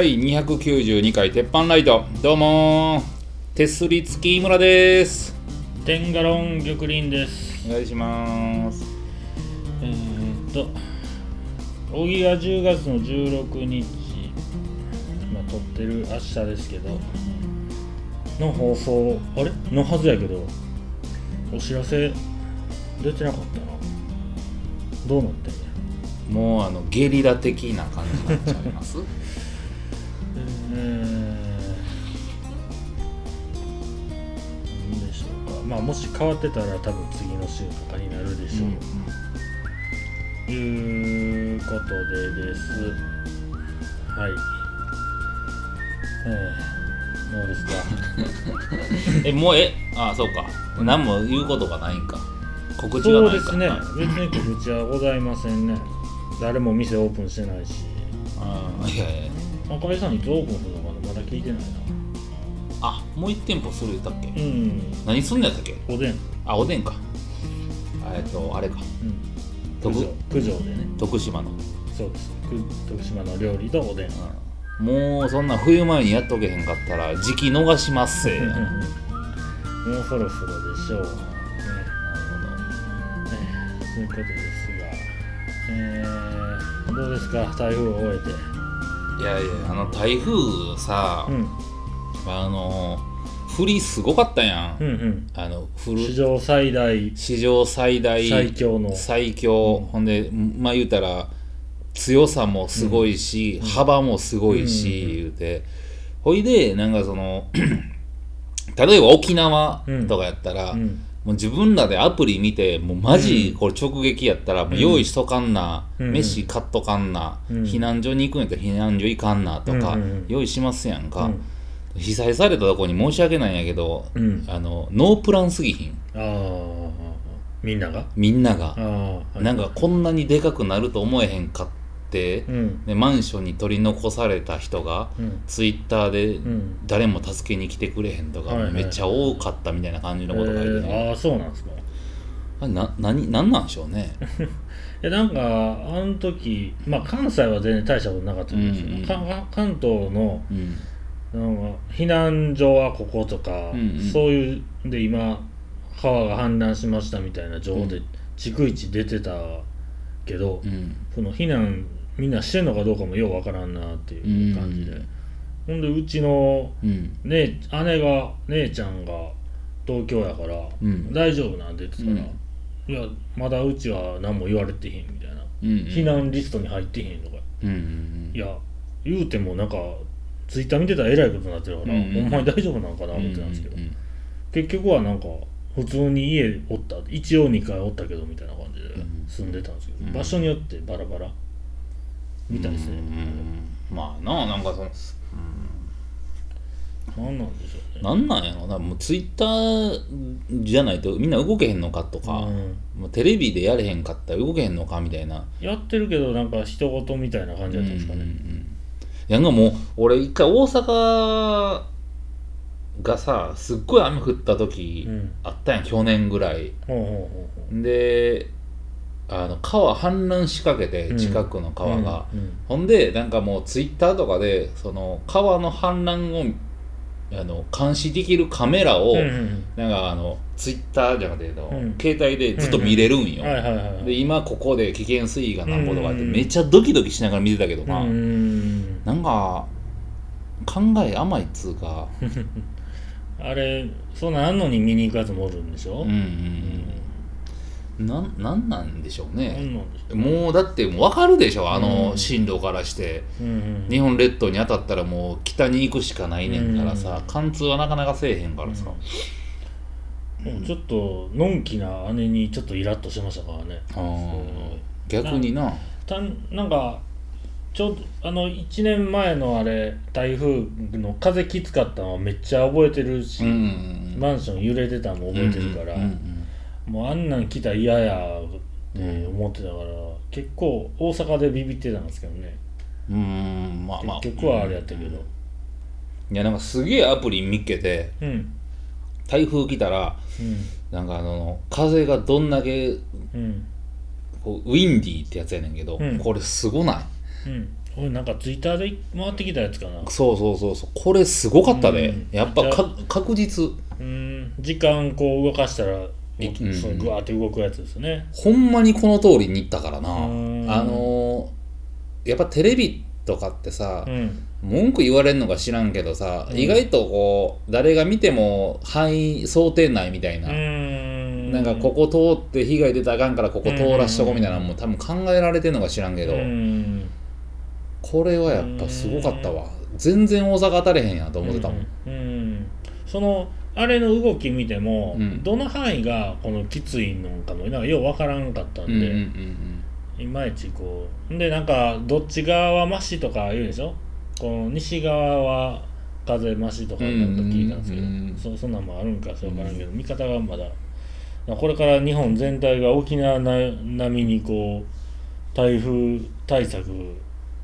[0.00, 2.06] 第292回鉄板ライト。
[2.22, 3.54] どうもー。
[3.54, 5.36] 手すり付き村です。
[5.84, 7.68] テンガロン玉林です。
[7.68, 8.82] お願いします。
[9.82, 10.70] えー、っと、
[11.92, 13.84] 荻が10月の16日、
[15.34, 16.98] まあ、撮ってる明日ですけど、
[18.38, 19.52] の放送、あれ？
[19.70, 20.46] のはずやけど、
[21.54, 22.10] お知らせ
[23.02, 23.66] 出てなかったな。
[25.06, 25.60] どうなってんや。
[26.30, 28.96] もうあのゲリラ的な感じになっちゃいます
[30.72, 31.34] えー、
[34.90, 35.66] 何でしょうか。
[35.66, 38.68] まあ、もし変わってたら多分次の週とかになるでしょう。
[40.52, 41.72] いうこと
[42.36, 42.60] でです。
[44.18, 44.32] はい。
[46.26, 47.72] えー、どうですか？
[49.28, 49.72] えもうえ？
[49.96, 50.46] あそうか
[50.82, 52.18] 何も言うことがないんか
[52.80, 53.70] 告知がそうないかですね。
[53.96, 55.76] 別に告知はございませんね。
[56.40, 57.84] 誰も店オープンしてないし。
[58.40, 59.30] あいやいや
[59.70, 61.66] 赤井さんいつオープンするのかなまだ聞いてないな。
[62.82, 64.28] あもう一店舗する言ったっけ？
[64.28, 64.82] うん。
[65.06, 65.76] 何すんのやったっけ？
[65.88, 66.14] おでん。
[66.44, 66.94] あおでんか
[68.04, 68.78] あえっとあれか
[69.82, 70.08] 徳うん。
[70.32, 70.86] 九条でね。
[70.98, 71.50] 徳島の、
[71.96, 72.30] そうです。
[72.48, 74.10] く徳島の料理とおでん。
[74.10, 74.14] うん
[74.80, 78.50] もうそんな冬前にやっとけへんかったら時期逃しますせもう
[80.08, 81.02] そろそろでしょう。
[81.02, 81.08] ね。
[83.30, 84.86] えーそういうことですが、
[85.70, 88.49] えー、どうですか、台風を終えて。
[89.20, 91.46] いやいやあの台風さ、うん、
[92.26, 92.98] あの
[93.58, 95.30] 降りすごかったやん、うん、うん。
[95.34, 98.96] あの降る史上最大、史上最大最強の。
[98.96, 101.28] 最強、ほんでまあ言うたら
[101.92, 105.64] 強さもすごいし、幅もすごいし、うん言うて。
[106.22, 107.50] ほいでなんかその
[108.76, 116.12] 例えば沖縄とかやったら、うん、もう自分らでアプリ見てもうマジこれ直撃やったらもう用意しとかんな、うん。
[116.12, 117.62] 飯買っとかんな、うん。
[117.64, 119.98] 避難所に行くんやったら避難所行かんなとか、
[120.28, 121.28] 用意しますやんか、う
[121.98, 122.00] ん。
[122.00, 124.44] 被災されたとこに申し訳ないんやけど、うん。
[124.48, 125.90] あのノープランすぎひん。
[126.14, 126.90] ああ、
[127.62, 128.06] みんなが？
[128.16, 128.74] みんなが。
[129.34, 131.68] なんかこんなにでかくなると思えへんかっ
[132.10, 132.44] で
[132.86, 136.86] マンションに取り残された人がうん、ツイッターでうん。
[136.86, 141.08] 誰も助けに来てくれへんとか、めっちゃ多かったみたいな感じのこと書いてね、えー。
[141.10, 141.70] ああ、そうなんですか。
[142.60, 144.12] あれな何何なんでしょうね。
[145.02, 150.76] いやなんかあの時まあ関西は全然大したことなかったんですけど、うんうんか関東のうん。
[151.32, 154.00] なんか避難所はこことか、うんうん。
[154.00, 155.40] そういうで今
[156.00, 158.02] 川が氾濫しましたみたいな情報で
[158.36, 159.32] 逐一出てた
[160.26, 160.94] けど、うん。
[161.14, 161.86] その避難
[162.18, 165.06] みんなしてんのかどうかもようわからんなっていう感じで、うん。
[165.66, 167.16] ほんでうちのうん。
[167.24, 169.12] 姉姉が姉ちゃんが
[169.86, 171.12] 東京やから、うん。
[171.12, 172.92] 大丈夫なんて言ってたら、うん。
[172.92, 173.02] いや
[173.36, 177.36] まだうちは何も言われてへんみたいな、うん避難リストに入ってへんとか。
[178.34, 178.56] いや
[179.04, 179.76] 言うてもなんか
[180.48, 182.30] ツイッター見てたらえらいことになってるから、うんうんほん。
[182.30, 183.76] まに大丈夫なんかな思ってたんですけど、
[184.52, 185.26] 結局はなんか
[185.76, 189.24] 普通に家おった一応2回おったけどみたいな感じでん。
[189.28, 190.12] 住んでたんですけど、うん。
[190.12, 191.30] 場所によってバラバラ
[192.50, 193.96] みたいですね、うん。
[193.96, 194.90] まあななんかその
[197.16, 198.02] 何なんでしょうね。
[198.02, 198.78] なんなんやろな。
[198.78, 202.76] もうツイッターじゃないとみんな動けへんのかとか、うん。
[202.98, 205.44] もうテレビでやれへんかったら動けへんのかみたいな。
[205.60, 208.66] やってるけどなんか人事みたいな感じだったんですかね、うんうんうん
[209.28, 211.82] いやなんかもう俺一回大阪
[213.00, 215.32] がさすっごい雨降った時うん。
[215.44, 216.72] あったやん去年ぐらい。
[217.70, 218.50] で
[219.30, 221.18] あの川氾濫しかけてうん。
[221.18, 222.52] 近くのうほう川が、うん。
[222.68, 226.54] ほんでなんかもうツイッターとかでその川の氾濫を
[227.32, 229.14] あの監視できるカメラを、
[229.76, 231.54] なんかあのツイッターじゃなくて、
[232.00, 233.44] 携帯でずっと見れるんよ、
[234.08, 239.04] 今ここで危険水位がなんぼとかってうんめっちゃドキドキしながら見てたけどな、うん。
[239.04, 239.64] なんか
[240.66, 242.08] 考え甘いっつうか。
[243.42, 246.79] あれそんなんあんのに見に行くやつもおるんでしょ、うんうんうん
[248.06, 252.18] なんなんなんでしょうなんねなんでしょうもうだってもう分かるでしょあのうん。
[252.18, 258.94] 進路からして、うんうん日本列島に当たったらもう北に行くしかないねんからさ、うん貫通はなかなかせえへんからさ、も
[260.44, 263.82] うちょっとのんきな姉にちょっとイラッとしましたからね。
[263.94, 264.42] あー。
[265.08, 265.72] 逆にな。
[266.06, 267.00] たんなんか
[267.74, 273.50] ちょうどあの1年前のあれ台風の風きつかったのはめっちゃ覚えてるし、うん。
[273.50, 276.29] うんマンション揺れてたのも覚えてるから、うんうん
[276.90, 279.84] もうあんなん来たら嫌やって思ってたから、
[280.32, 282.58] 結構大阪でビビってたんですけどね。
[283.08, 284.20] うんうんまあまあ。
[284.20, 285.16] 結局はあれやったけど。
[286.32, 288.52] いやなんかすげえアプリ見っけてうん。
[289.28, 290.56] 台風来たらうん。
[290.90, 293.64] なんかあの風がどんだけうん。
[294.42, 296.18] こうウィンディーってやつやねんけど、うん。
[296.18, 297.06] これすごな
[297.46, 297.48] い？
[297.48, 297.68] うん。
[297.96, 300.02] 俺なんかツイッターで回ってきたやつかな。
[300.08, 300.90] そうそうそうそう。
[300.94, 302.28] これすごかったで、うん。
[302.32, 302.62] やっぱ
[303.08, 303.70] 確実。
[304.00, 304.52] うん。
[304.58, 306.06] 時間こう動かしたら
[306.74, 308.26] そうグワーって動くやつですね。
[308.32, 310.08] ほんまにこの通りに行ったからな。
[310.10, 310.66] あうん。
[310.66, 314.46] のーやっぱテレビとかってさう、ん。
[314.62, 316.58] 文句言われんのか知らんけどさ、うん。
[316.58, 321.50] 意外とこう誰が見ても範囲想定内みたいな、うん。
[321.52, 327.08] なんかここ通って被害出たらあかんからここ通らしとこうみたいなのも多分考えられてんのか知らんけど、うん
[328.02, 329.66] これはやっぱすごかったわ。
[329.96, 332.66] 全然大阪当たれへんやと思ってたもん。
[333.06, 335.42] そのあれの動き見ても、うん。
[335.42, 339.84] どの範囲がこのきついのかもなんかようわからんかったんで、うんうんうん
[340.18, 341.34] いまいちこう。
[341.34, 343.94] んでなんかどっち側はマシとか言うでしょ？
[344.38, 345.82] この西側は
[346.26, 350.64] 風マシとかなんか聞いたんですけど、うんうんうんそそんなんもあるんかそうからんけど、見方がまだ。
[351.46, 353.52] これから日本全体が沖縄な
[353.82, 356.84] 並みにこう台風対策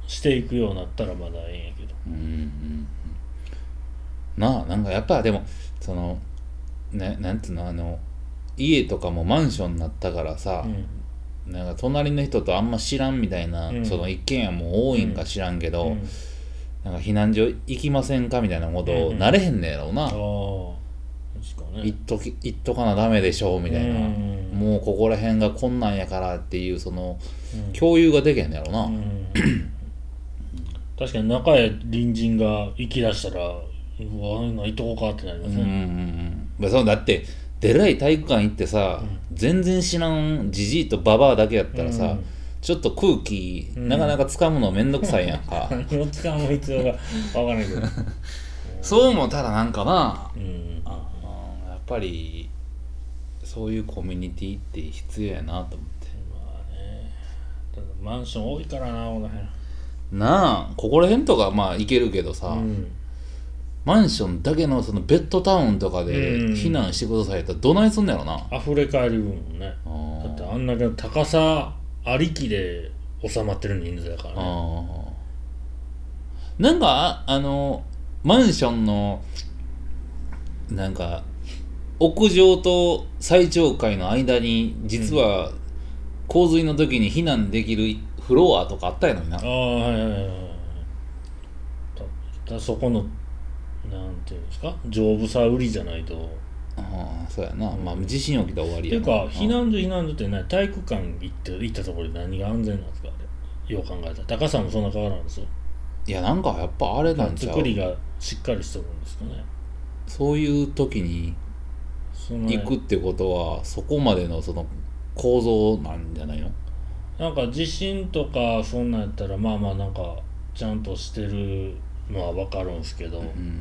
[0.06, 1.94] していくようになったらまだええんやけど。
[2.06, 2.86] うんうんうん。
[4.38, 5.44] なあなんかやっぱでも
[5.86, 6.18] その
[6.92, 8.00] ねなんていうのあの
[8.56, 11.52] 家とかもマンションになったからさ、うん。
[11.52, 13.86] なんか隣の人とあんま知らんみたいな、うん。
[13.86, 16.08] その一軒家も多いんか知らんけど、うん。
[16.82, 19.18] なんか避難所行きませんかみたいなことうんうん。
[19.18, 21.84] なれへんねやろうな、ああ確かね。
[21.84, 24.50] 行っとき行っとかなダメでしょみたいな、うん。
[24.54, 27.18] もうここら辺がこんなんやからっていうその
[27.54, 27.72] うん。
[27.72, 29.26] 共有ができへんねやろうな、うん。
[30.98, 33.54] 確かに中へ隣人が行き出したら
[33.98, 36.50] うわ行っとこうかってなりますうんうんうね、ん。
[36.58, 37.24] まあそうだって
[37.60, 39.02] でらい体育館行ってさ、
[39.32, 42.24] 全然知らんじじいとババアだけやったらさ、うん。
[42.60, 43.88] ちょっと空気、うん。
[43.88, 45.68] なかなか掴むのめんどくさいやんか。
[45.90, 47.00] 何を使う必要がわか
[47.34, 47.80] らないけど、
[48.82, 50.30] そう思ったらなんかな。
[50.36, 50.82] うん。
[50.84, 50.90] あ
[51.68, 52.50] やっぱり
[53.42, 56.08] そういうコミュニティって必要やなと思って。
[56.30, 57.10] まあね。
[57.74, 59.46] ただマンション多いからなこの辺。
[60.12, 62.86] なあここら辺とかまあ行けるけどさ、うん
[63.86, 66.52] マンションだけのそのベッドタウンとかでうん。
[66.54, 69.72] 避難してくださいってどないすんのやろな、溢れ返るもんね。
[70.24, 71.72] だってあんだけ高さ
[72.04, 72.90] ありきで
[73.24, 75.14] 収まってる人数だからね。
[76.58, 77.84] なんかああの
[78.24, 79.22] マンションの
[80.68, 81.22] なんか
[82.00, 85.52] 屋上と最上階の間に実は
[86.26, 89.36] 洪水の時に避難できるフロアとかあったやのにな。
[89.36, 90.30] ああはいはいはい
[92.48, 93.04] だそこの
[93.90, 94.74] なんていうんですか？
[94.88, 96.28] 丈夫さ売りじゃないと。
[96.76, 103.08] ああそうやな、まあ地震起きたら終わりていうかな避難所避難所ってね体育館行って行ったところで何が安全なんですか？
[103.08, 103.12] あ
[103.68, 104.38] れよう考えたら。
[104.38, 105.46] 高さもそんな変わらんですよ。
[106.06, 107.54] いやなんかやっぱあれなんちゃう？
[107.54, 109.44] 作りがしっかりしてるんですかね。
[110.06, 111.34] そういう時に
[112.12, 114.66] その行くってことはそこまでのその
[115.14, 116.50] 構造なんじゃないの？
[117.18, 120.14] なんか地震とかそんなんやったらまあまあなんか
[120.54, 121.74] ちゃんとしてる
[122.10, 123.60] のは分かるんですけど、うん。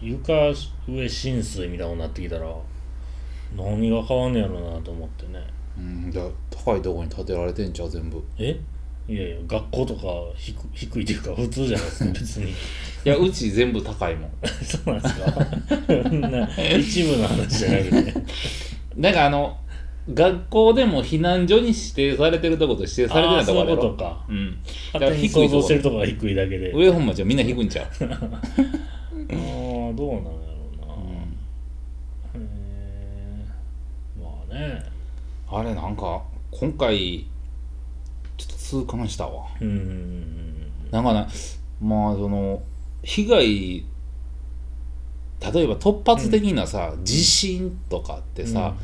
[0.00, 0.32] 床
[0.88, 2.52] 上浸水みたいになってきたら
[3.56, 5.40] 何が変わんねやろなと思ってね。
[5.78, 6.12] うん、
[6.50, 8.22] 高いところに建てられてんちゃう全部。
[8.38, 8.58] え？
[9.08, 10.02] いやいや学校とか
[10.38, 12.50] 低低いっていうか普通じゃないですか別に。
[12.50, 12.54] い
[13.04, 14.30] やうち全部高いもん。
[14.64, 15.30] そうなんですか？
[16.28, 18.14] な一部の話じゃなくて。
[18.96, 19.56] なんかあの
[20.12, 23.82] 学校でも避難所に指定されてるとこと指定されてないとこあるやろ。
[23.82, 24.24] ことか。
[24.28, 24.58] うん。
[24.92, 26.72] だから低い想像してるとこが低いだけで。
[26.72, 28.14] 上本町はみんな低いんちゃう、 ああどうな
[29.92, 30.00] んやろ
[30.74, 30.86] うな、
[32.34, 33.46] へえ
[34.20, 34.82] まあね。
[35.48, 37.26] あれなんか今回
[38.36, 39.44] ちょっと痛感したわ。
[39.60, 40.72] うん。
[40.90, 41.28] なんかね
[41.80, 42.62] まあその
[43.04, 43.84] 被害
[45.52, 48.76] 例えば突発的なさ、地震とかってさ、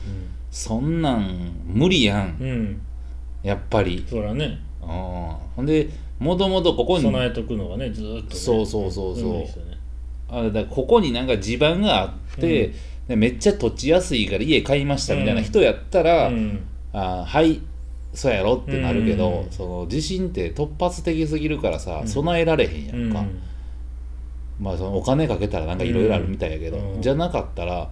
[0.50, 2.36] そんなん無理やん。
[2.40, 2.80] うん、うん、
[3.42, 4.04] やっぱり。
[4.08, 4.58] そらね。
[4.82, 4.88] うん
[5.56, 5.88] ほんで
[6.18, 9.24] もともとここに備えとくのがねずーっと、ね、そうそうそうそう。
[9.28, 9.78] 無理ですよね。
[10.30, 12.74] あだからここになんか地盤があって、うん。
[13.08, 16.60] でめっちゃ土地安いから家買いましたみたいな人やったら、うん。
[16.92, 17.60] あはい
[18.14, 19.50] そうやろってなるけど、うん。
[19.50, 22.08] その地震って突発的すぎるからさ、うん。
[22.08, 23.10] 備えられへんやうん。
[23.10, 23.24] んか、
[24.58, 27.02] まあそのお金かけたらなんかいろいろあるみたいやけど、うん。
[27.02, 27.90] じゃなかったら、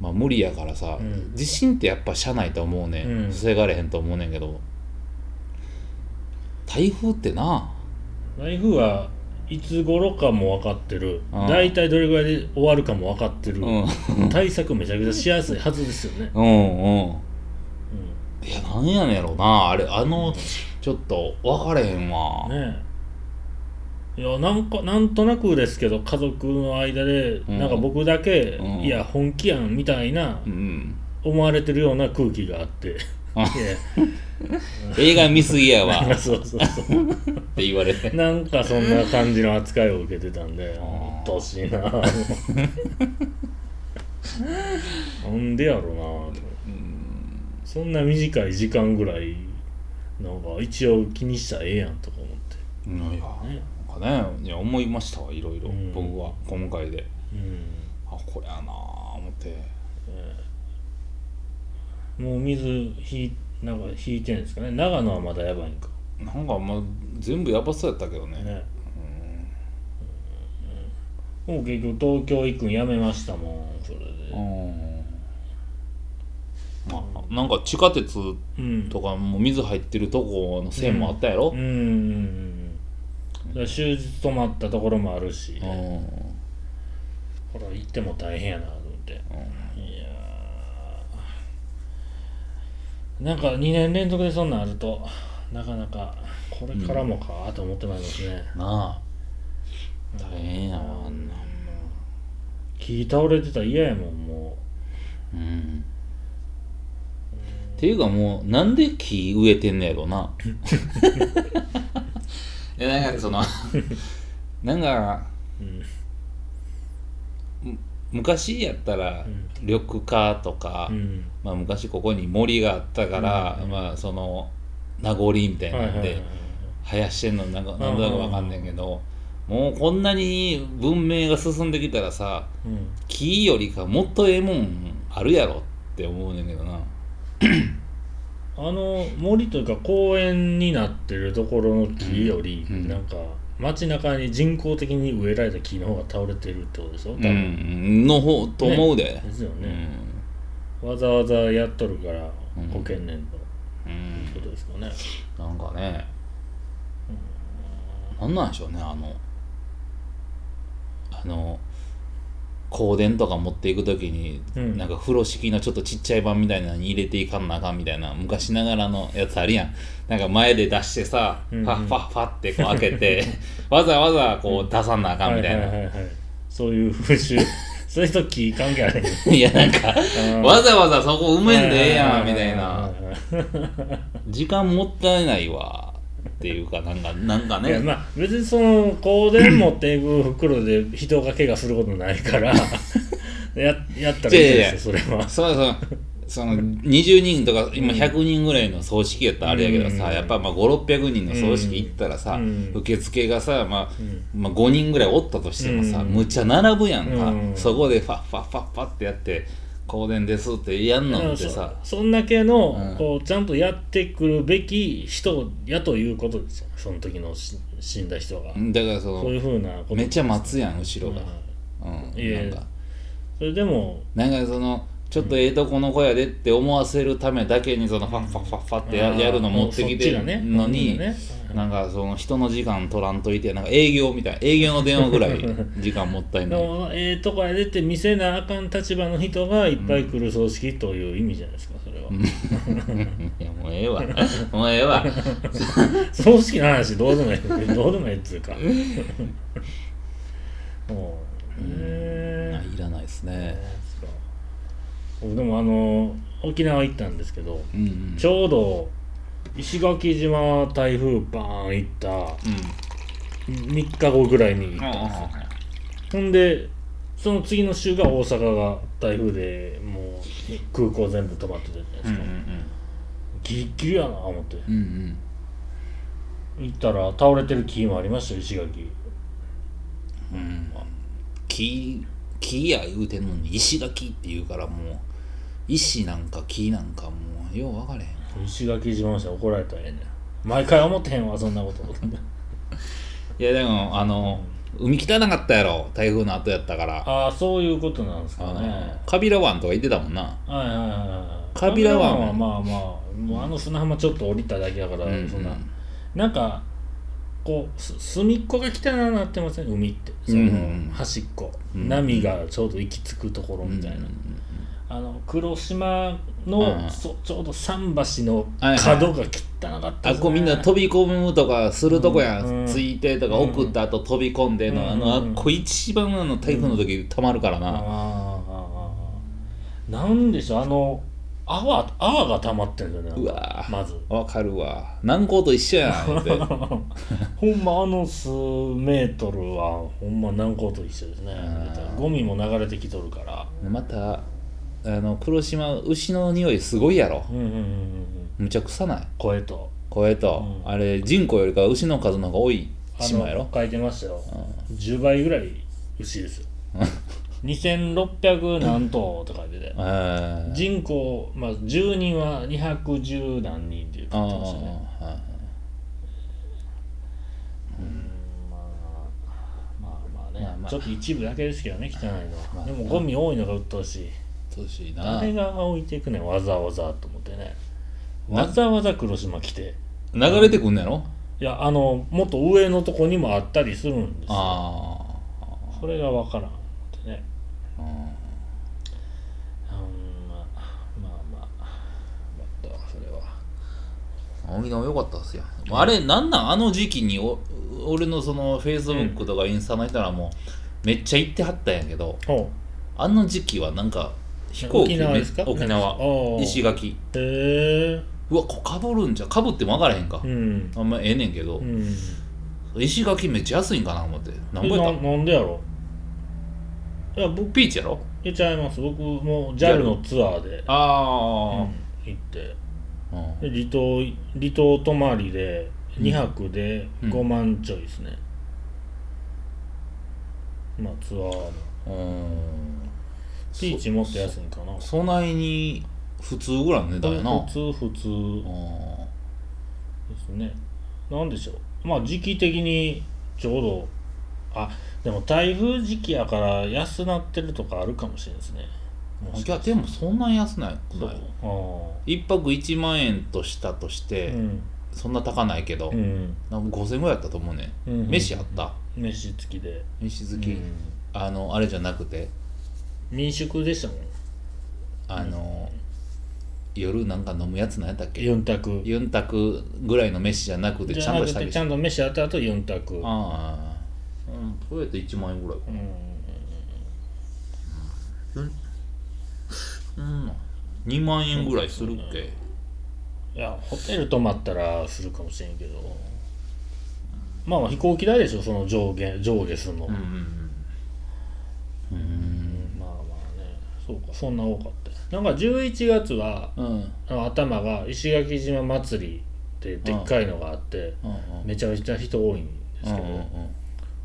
[0.00, 1.32] まあ、無理やからさ、うん。
[1.34, 3.28] 地震ってやっぱ車内と思うね、うん。
[3.28, 4.60] ん、防がれへんと思うねんけど。
[6.66, 7.70] 台風ってな。
[8.38, 9.08] 台風は
[9.48, 11.20] いつ頃かも分かってる。
[11.32, 11.46] うん。
[11.46, 14.28] 大体どれぐらいで終わるかも分かってる、うん。
[14.30, 17.10] 対策めちゃくちゃしやすいはずですよね、うんうん。
[17.10, 17.16] う
[18.42, 19.70] いやなんやねんやろな。
[19.70, 20.34] あれあの
[20.80, 22.93] ちょっと分かれへんわ、ん、ねえ
[24.16, 27.58] いやなんかなんとなくですけど家族の間で、ん。
[27.58, 28.80] なんか僕だけ、うん。
[28.80, 32.96] いや本気やんみたいなうん思われてるような空気があって。
[34.98, 36.00] 映画見すぎやわ。
[36.12, 37.14] っそうそうそう。
[37.56, 38.10] て言われて。
[38.10, 40.78] なんかそんな感じの扱いを受けてたんでうっ
[41.24, 41.78] とうしいな。
[41.80, 41.90] な
[45.30, 46.40] んでやろうな
[47.64, 49.36] そんな短い時間ぐらい
[50.20, 52.90] なんか一応気にしたらええやんとか思って。
[52.90, 53.54] いやいや。
[53.54, 53.62] ね
[53.94, 54.24] かね。
[54.42, 55.92] いや思いましたわいろいろ、うん。
[55.92, 57.06] 僕は今回で。
[57.32, 57.60] うん。
[58.06, 59.56] あこれやなあ思って。
[62.18, 63.32] もう水引い
[63.62, 64.70] なんか引いてんですかね。
[64.70, 65.88] 長野はまだやばいんか。
[66.20, 66.82] なんかまあ
[67.18, 68.42] 全部やばそうやったけどね。
[68.44, 68.64] ね。
[71.46, 74.04] もう結局東京行くんやめましたもんそれで。
[74.32, 75.04] うん。
[76.88, 78.18] まあなんか地下鉄
[78.58, 78.88] うん。
[78.88, 81.50] とかも水入ってるとこの線もあったやろ？
[81.50, 82.53] うんうん
[83.60, 85.68] ら終日止まったところもあるし、うん。
[87.52, 93.24] ほら行っても大変やなと思って、いやー。
[93.24, 95.06] なんか2年連続でそんなんあると
[95.52, 96.16] なかなか
[96.50, 99.00] これからもかと思ってまいりますね、なあ。
[100.18, 101.34] 大変やわあんな。
[102.78, 104.56] 木倒れてたら嫌やもんも
[105.32, 105.36] う。
[105.36, 105.84] ん。
[107.76, 110.30] っていうかもうなんで木植えてんのやろな
[112.78, 113.42] いやなんかその
[114.62, 115.26] なんか
[115.60, 115.82] う、うん
[118.12, 119.44] 昔やったらうん。
[119.62, 121.24] 緑化とか、うん。
[121.42, 123.70] まあ、昔ここに森があったから、うん。
[123.70, 124.50] まあその
[125.00, 126.22] 名残みたいなんで
[126.84, 129.00] 生やしてんのなんかなんだかわかんないけど、
[129.48, 132.86] もうこんなに文明が進んできたらさうん。
[133.08, 134.68] 木よりかもっとええもん
[135.10, 136.78] あるやろって思うねんけどな
[138.56, 142.88] あの森というか公園になってるところの木より、うん。
[142.88, 143.16] なんか
[143.58, 147.12] 街中に人工的に植えられた木の方が倒れてるってことでしょ？
[147.12, 149.88] 多う分、んの方と思うで、ですようね、
[150.82, 150.88] ん。
[150.88, 153.36] わざわざやっとるからうん保険年と。
[153.86, 154.90] ういうことんですかね、
[155.38, 156.04] なんかね。
[158.20, 159.14] なんなんでしょうねあの。
[161.12, 161.58] あの
[162.76, 164.76] 香典とか持っていく時に、うん。
[164.76, 169.74] なんか風呂敷のちょっとちっちゃい版みたいなのに入れていかんなあかんみたいな昔ながらのやつあるやん。
[170.08, 171.64] なんか前で出してさ、うんうん。
[171.64, 173.24] ファッファッファってこう開けて
[173.70, 175.94] わざわざこう出さんなあかんみたいな、はいはいはいはい。
[176.48, 177.38] そういう風習。
[177.86, 179.94] そういう人木関係あるん いやなんか
[180.42, 182.90] わざわざそこ埋めんでええやんみたいな。
[184.28, 185.93] 時間もったいないわ
[186.28, 187.78] っていうかなんか なんかね。
[187.78, 192.54] まあ別にその香典持っていく袋で人が怪我することないから
[193.54, 195.28] ややったらいいですよそれは。
[195.28, 195.76] そうそう
[196.26, 198.00] その20人とか今うん。
[198.00, 200.14] 100人ぐらいの葬式やったらあれやけどさ、うん。
[200.14, 202.72] やっぱまあ5600人の葬式行ったらさ、うん。
[202.74, 203.90] 受付がさ、まあ
[204.34, 204.42] うん。
[204.42, 206.06] まあ、5人ぐらいおったとしてもさ、うん。
[206.08, 207.52] むっちゃ並ぶやんか、うん。
[207.54, 209.46] そこでファッファッファッファってやって
[209.86, 211.74] 「香典です」ってやんのってさ。
[211.82, 212.96] そそんだけの、うん。
[212.96, 216.66] こうちゃんとやってくるべき人やということですよ。
[216.76, 221.22] その時のし死んだ人が、だからそのそういうふうなことめっちゃ待つやん後ろが、
[222.14, 222.20] うん。
[222.20, 222.42] いや。
[222.42, 222.66] なんか。
[223.38, 231.14] それでもなんかそのちょっとええとこの子やでって思わせるためだけにそのファッファッファッファってややるの持ってきてるのに、ね。
[231.54, 235.38] なんかその人の時間取らんといてなんか営業みたい営業の電話ぐらい
[235.78, 242.08] 時間もったいでないもええとこやでって見せなあかん立場の人がいっぱい来る葬式という意味じゃないですかそれは、
[243.38, 244.02] いやもうええわ
[244.50, 245.06] もうええわ。
[246.10, 248.52] 葬式の話どうでもいいどうでもいいっつうか。
[250.92, 251.20] も
[251.56, 253.83] うへえいらないですね
[255.20, 258.16] 僕でもあの沖縄行ったんですけどうんうん。
[258.16, 258.90] ちょうど
[259.56, 262.26] 石垣島台風バーン行ったうん。
[263.46, 265.30] 3日後ぐらいに行ったんですよ。
[266.12, 266.68] ほんで
[267.16, 270.12] その次の週が大阪が台風でもう
[270.72, 272.44] 空港全部止まってたじゃないですか、うんうん
[273.42, 274.56] ギリッギリやな思って。
[274.56, 274.74] うん
[276.58, 276.66] うん。
[276.66, 278.90] 行ったら倒れてる木もありましたよ石垣。
[280.32, 280.72] うんうん。
[281.46, 282.06] 木
[282.44, 284.98] 木や言うてんのに石垣って言うからもう
[285.66, 287.12] 石なんか木なんかも
[287.52, 288.44] うよう分かれへん。
[288.44, 290.00] 石垣島の人に怒られたらええねん。
[290.44, 291.82] 毎回思ってへんわそんなこと。
[293.38, 294.40] いやでもあの
[294.78, 295.88] 海汚かったやろ。
[295.94, 296.98] 台風の後やったから。
[297.08, 298.94] ああそういうことなんですかね。
[299.06, 300.22] カビラ湾とか行ってたもんな。
[300.22, 301.58] はいはいはいはい。
[301.58, 302.20] カビラ湾。
[302.20, 305.28] はまあまあもうあの砂浜ちょっと降りただけだから、うん。
[305.28, 305.50] そんな。
[306.14, 306.62] なんか
[307.44, 309.66] こうす隅っこが汚ななってません？
[309.66, 310.12] 海って。
[310.26, 314.08] その、うんうん端っこ、うん波がちょうど行き着くところみたいな、うん
[314.86, 330.08] あの黒島の、うんそちょうど桟橋のはいはい角が汚かったですねあこうみんな飛び込むとかするとこやん、うんついてとかうん送った後飛び込んでの、うんあのあっこ一番あの台風の時たまるからな、あーあーあー。
[330.08, 330.62] なんでしょう？
[330.62, 331.02] あの
[331.46, 333.94] 泡泡が溜まってんだよねうわまず。
[334.08, 334.96] わかるわ。
[335.02, 336.30] 南高と一緒やんって
[337.36, 341.32] ほんまあの数メートルはほんま南高と一緒ですね。
[341.34, 343.46] うんゴミも流れてきとるから。
[343.68, 344.20] またあ
[345.00, 347.22] の黒島牛の匂いすごいやろ。
[347.30, 347.64] うんうんうんうん
[348.38, 349.06] むちゃ臭ない？
[349.18, 349.70] 声と。
[349.90, 350.70] 声と、うん。
[350.72, 353.40] あれ人口よりか牛の数の方が多いあ島やろ。
[353.44, 354.20] の書いてましたよ。
[354.72, 355.48] 10倍ぐらい
[356.00, 356.46] 牛ですよ
[357.44, 359.74] 2600何頭って書いてて。
[359.76, 360.52] えー。
[360.54, 364.24] 人口、まあ、住人は210何人っていうんまあ
[369.80, 370.70] まあまあね、まあまあ。
[370.70, 372.20] ちょっと一部だけですけどね汚いのは、
[372.54, 374.10] まあでもゴミ多いのが鬱陶しい。
[374.48, 375.20] そうしいな。
[375.20, 377.54] 誰が置いていくねんわざわざと思ってね。
[378.28, 379.74] なわざわざ黒島来て。
[380.14, 381.04] 流れてくんのやろ？
[381.40, 384.36] いやあのもっと上のとこにもあったりするんですよ。
[384.38, 384.98] あ
[385.80, 386.50] それがわからん
[387.78, 387.84] うん。
[387.84, 387.90] うん
[390.28, 390.44] まあ
[391.00, 391.66] まあまあ
[392.38, 393.20] またそれは
[394.58, 397.38] 沖縄良かったっすよ、あれなんなんあの時期にお
[397.86, 400.30] 俺のそのフェイスブックとかインスタの人らも
[400.84, 402.50] めっちゃ行ってはったんやけどほ
[402.96, 404.12] あの時期はなんか
[404.52, 411.84] 飛行機沖縄ですか沖縄おー石垣へえうわこかぶるんじゃかぶっても分からへんか、うんあんまええねんけど、うん
[412.76, 415.60] 石垣めっちゃ安いんかな思って何ぼやったなんでやろ
[417.16, 417.98] いや僕ピーチやろ？
[418.22, 418.80] 言っちゃいます。
[418.80, 420.64] 僕も JAL のツアーで、うん。
[420.66, 421.66] あ
[422.04, 422.56] 行って。
[423.12, 424.00] あ、うんで離島
[424.34, 427.12] 離島泊まりで2泊でうん。
[427.12, 428.18] 5万ちょいですね、
[430.78, 431.52] まあツアーの。
[431.86, 432.90] うん。
[433.52, 434.74] ピーチもっと安いんかな。
[434.80, 435.86] そそないに
[436.20, 437.38] 普通ぐらいの値段やな。
[437.46, 438.08] 普通普通。
[438.08, 438.44] うん。
[440.08, 440.52] ですね。
[441.10, 441.86] なんでしょう。
[441.86, 443.04] まあ時期的に
[443.38, 443.88] ちょうど
[444.54, 444.70] あ
[445.02, 448.66] でも台風時期やから安なってるとかあるかもしれないですね。
[449.34, 451.16] いやでもそんなに安ないくそうない。
[451.42, 454.62] あ一泊1万円としたとして、あうん。
[454.92, 456.36] そんな高ないけど、うん。
[456.50, 458.08] なんか5000円ぐらいやったと思うね、うん。
[458.08, 458.72] 飯あった？
[458.96, 460.62] 飯付きで、飯好き、うん。
[461.12, 462.28] あのあれじゃなくて？
[463.10, 463.96] 民宿でしたもん。
[465.08, 465.70] あの、
[466.74, 468.82] 夜なんか飲むやつなんやったっけ？4択。
[468.82, 473.00] 4択ぐらいの飯じゃなくてちじゃんとしたちゃんと飯あった後4択。
[473.04, 473.73] ああ
[474.28, 475.64] うんそれやったら1万円ぐらいか
[478.36, 478.46] うん。
[478.46, 478.50] な
[479.96, 480.32] うん。
[480.86, 482.32] 2万円ぐらいするっけ、
[483.34, 485.80] いやホテル泊まったらするかもしれんけど。
[487.46, 490.00] まあまあ飛行機代でしょその上下上下するの、うんうん
[491.92, 492.76] うんうん。
[492.78, 493.58] まあまあね。
[493.86, 494.72] そうかそんな多かっ
[495.10, 495.16] た。
[495.16, 496.92] なんか11月はうん。
[497.08, 502.50] あの頭が石垣島祭りってでっかいのがあって、うんめちゃめちゃ人多いんで
[502.84, 503.24] すけど、うんうん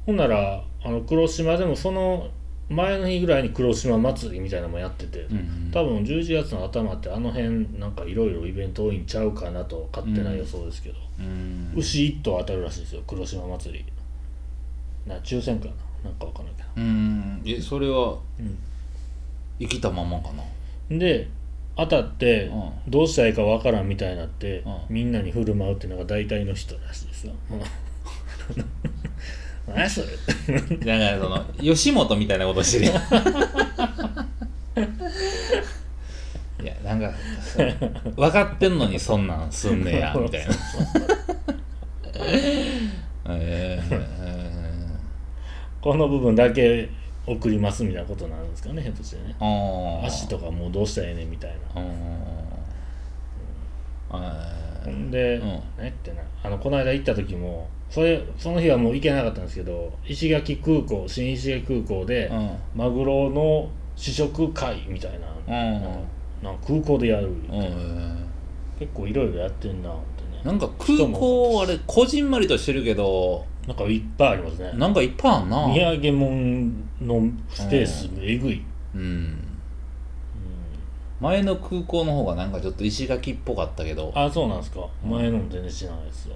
[0.10, 2.30] ほんならあの黒島でもその
[2.68, 5.72] 前の日ぐらいに黒島祭りみたいなのもやってて、うんうん。
[5.72, 11.74] 多分11月の頭ってあの辺なんかいろいろイベント多いんちゃうかなと勝手な予想ですけど、うん。
[11.76, 13.86] 牛1頭当たるらしいですよ黒島祭り。
[15.06, 15.72] な抽選かな
[16.06, 16.68] なんかわかんないけど。
[16.76, 17.42] うん。
[17.46, 18.58] えそれはうん。
[19.60, 20.44] 生きたままかな？
[20.98, 21.28] で
[21.78, 22.48] 当たって
[22.88, 24.78] うどうしたらいいかわからんみたいになって、うん。
[24.90, 27.34] みんなに振る舞うっていうのが大体の人らしいですよ。
[29.70, 30.08] 何やそれ。
[30.78, 32.96] だからその吉本みたいなことしてるやん。
[36.62, 37.14] いやなんか
[38.16, 40.54] 分かってんのにそんなんすんねや みたいな。
[43.36, 43.88] えー。
[43.92, 44.10] え
[45.82, 46.90] この部分だけ
[47.26, 49.36] 送りますみたいなことになるんですかねひょっとしてね。
[50.06, 51.82] 足とかもうどうしたらええねんみたいな
[54.92, 55.44] ほんで、うん。
[55.44, 62.58] ねってなあのこの間行った時もそれその日はもう行けなかったんですけど石垣空港新石垣空港で、うん。
[62.76, 65.82] マグロの試食会みたいな,、うん。
[66.44, 68.26] なんか空港でやる、うん
[68.80, 70.42] 結構いろいろやってんなってね。
[70.42, 74.72] なんか空港あれこじんまりとしてるけどなんかいっぱいありますね。
[74.76, 75.68] なんかいっぱいあんな。
[75.68, 76.72] 土産物
[77.02, 78.64] のスペースえぐい、
[78.96, 79.39] うん
[81.20, 84.12] 前の空港の方がなんかちょっと石垣っぽかったけど。
[84.16, 84.88] あそうなんですか。
[85.04, 86.36] 前のも全然知らないですよ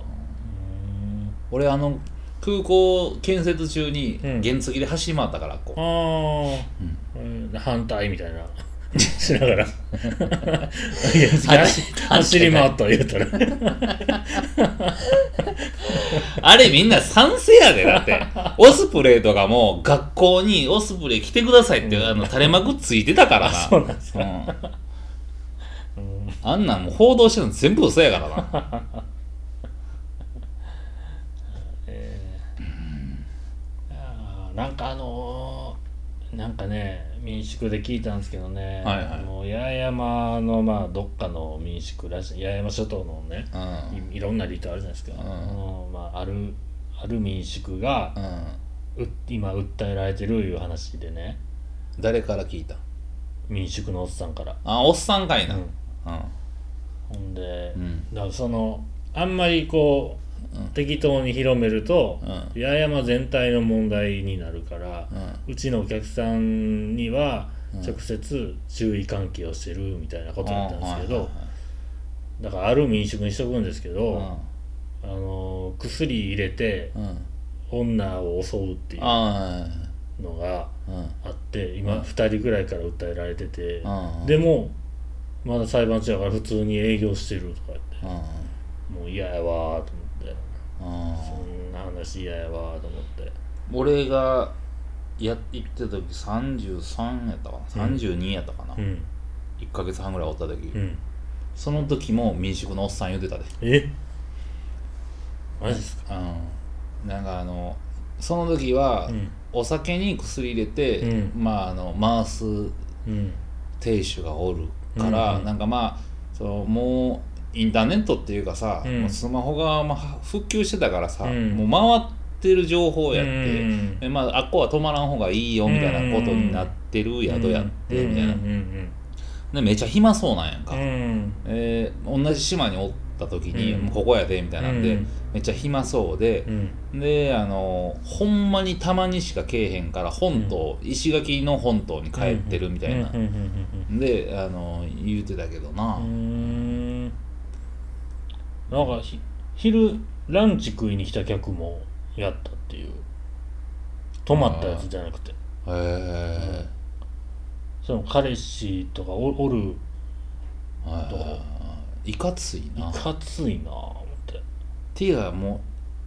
[1.52, 1.98] 俺あの
[2.42, 4.42] 空港建設中にうん。
[4.42, 8.46] 原付で走り回ったからこう、ああ、えー反対みたいな
[9.00, 9.66] しながら。
[9.66, 9.78] 走
[12.10, 13.28] 走り回った言うたら。
[16.42, 18.22] あれみんな賛成やでだって。
[18.58, 23.58] オスプレイとかも学校にオスプレイ来てくださいってあの垂れ幕ついてたからな。
[23.58, 24.28] そうなんですか、うん。
[24.28, 24.32] う
[26.02, 28.84] んあんなんもう報道してるの全部嘘やからな。
[31.88, 32.64] えー
[34.56, 39.24] なんかあのーなんかね民宿で聞いたんですけどね、はいはい。
[39.24, 42.44] もう八重山のまあどっかの民宿らしい。
[42.44, 44.14] 八重山諸島のねうん。
[44.14, 45.20] いいろんな離島あるじゃないですか、ん。
[45.22, 46.54] あのまあ、ある
[47.02, 48.14] ある民宿が
[48.98, 51.40] う今訴えられてるいう話でね。
[52.00, 52.76] 誰から聞いた？
[53.48, 55.56] 民宿のおっさんから、あおっさんかいな。
[55.56, 55.64] ううん。
[55.64, 55.68] ん
[57.10, 58.14] ほんで、うん。
[58.14, 58.84] だからその
[59.14, 60.24] あんまりこう、うん
[60.74, 62.62] 適当に広めると、うん。
[62.62, 65.08] 八重山全体の問題になるから、
[65.48, 67.82] ううちのお客さんにはうん。
[67.82, 71.30] 直接注意喚起をしてるみたいなことだったんですけど、
[72.42, 74.54] だからある民宿にしとくんですけど、はい
[75.04, 76.94] あの薬入れて
[77.70, 79.68] 女を襲うっていうあ
[80.22, 80.70] のが
[81.26, 84.26] あって今うん2人ぐらいから訴えられてて、うん。
[84.26, 84.72] でも
[85.44, 87.98] まだ裁判中だから普通に営業してるとか言って
[88.94, 89.00] うん。
[89.02, 89.92] もう嫌やわーと思って。
[89.98, 90.03] うん
[90.84, 93.32] そんな話嫌やわーと思って。
[93.72, 94.52] 俺が
[95.20, 97.86] や行ってた時33やったかな。
[97.86, 97.96] うん。
[97.96, 99.02] 32やったかな、うん。
[99.60, 100.98] 1ヶ月半ぐらいおった時、うん。
[101.56, 103.44] その時も民宿のおっさん言ってたで。
[103.62, 103.90] え？
[105.62, 106.18] マジですか？
[106.18, 106.22] う
[107.06, 107.10] ん。
[107.10, 107.76] なんかあの
[108.20, 109.30] その時は、うん。
[109.54, 111.44] お酒に薬入れて、うん。
[111.44, 112.50] まああの回すう
[113.10, 113.32] ん。
[113.80, 114.68] 亭主がおる
[114.98, 115.46] から、うんうん。
[115.46, 116.00] なんかまあ
[116.34, 119.10] そのもうインターネットっていうかさ、うん。
[119.10, 121.52] スマホがまあ復旧してたからさ、うん。
[121.52, 122.12] もう回っ
[122.42, 124.00] てる情報やって、うん。
[124.00, 128.36] でまあ、あっこは泊まらん方がいいよみたいなことになってる宿やってみたいな、
[129.54, 130.82] でめっちゃ暇そうなんやんか、うん。
[130.82, 135.08] うんえー同じ島におった時に、ここやでみたいなんで、うん。
[135.34, 136.44] めっちゃ暇そうで
[136.94, 137.00] う、ん。
[137.00, 143.12] であのほんまにたまにしか来えへんから本島、石垣の本島に帰ってるみたいな。
[143.92, 146.00] であの言うてたけどな、
[148.72, 149.20] なんかひ
[149.56, 151.80] 昼ランチ食いに来た客も
[152.16, 152.92] やったっていう。
[154.26, 155.32] 泊まったやつじゃなくて。
[155.32, 155.36] へ
[155.68, 156.66] え
[157.82, 159.76] その彼氏とかおおる
[160.86, 161.40] どう
[162.06, 162.94] いかついない。
[162.94, 164.42] かついな思って。
[164.96, 165.62] ていうかも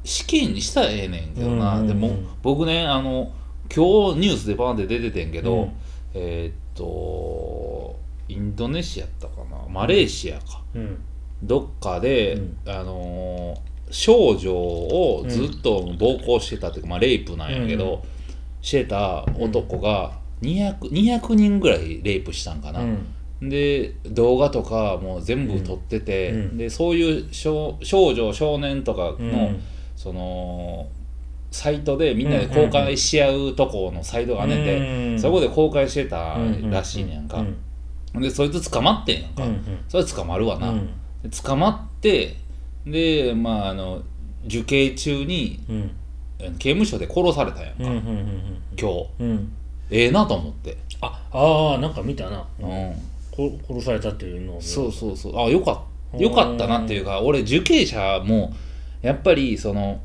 [0.05, 2.01] う死刑にしたらええねんけどな、うんうんうん。
[2.01, 3.33] でも僕ねあの
[3.75, 5.73] 今日ニュースでバーンって出ててんけど、うん。
[6.15, 9.59] えーっとインドネシアやったかな。
[9.69, 10.99] マレーシアか、うん
[11.43, 12.59] どっかで、うん。
[12.67, 18.17] あのー少女をずっと暴行してたっていうか、まあ、レイプなんやけど、うん
[18.67, 23.49] してた男が 200, 200人ぐらいレイプしたんかな、うん。
[23.49, 26.59] で動画とかも全部撮ってて、うん。
[26.59, 29.63] でそういう少少女少年とかの、うん。
[29.95, 30.89] その
[31.53, 36.37] サイトでみんなで公開し合うとこのサイトがねんて、うんそこで公開してた
[36.69, 37.45] らしいねんか、
[38.15, 38.21] うん。
[38.21, 40.75] でそいつ捕まってんやんか、うんそれ捕まるわな、
[41.31, 42.37] 捕まって
[42.87, 44.03] でまああの
[44.47, 45.91] 受刑中にうん。
[46.59, 49.07] 刑務所で殺されたんやんか、うんうんうん今日。
[49.21, 49.53] うん。
[49.91, 52.95] ええなと思って、ああーなんか見たな、うん。
[53.31, 55.39] こ殺されたっていうのを見そうそうそう。
[55.39, 55.81] あよかっ
[56.13, 56.19] た。
[56.19, 58.53] よかったなっていうか俺受刑者も
[59.01, 60.03] やっぱりその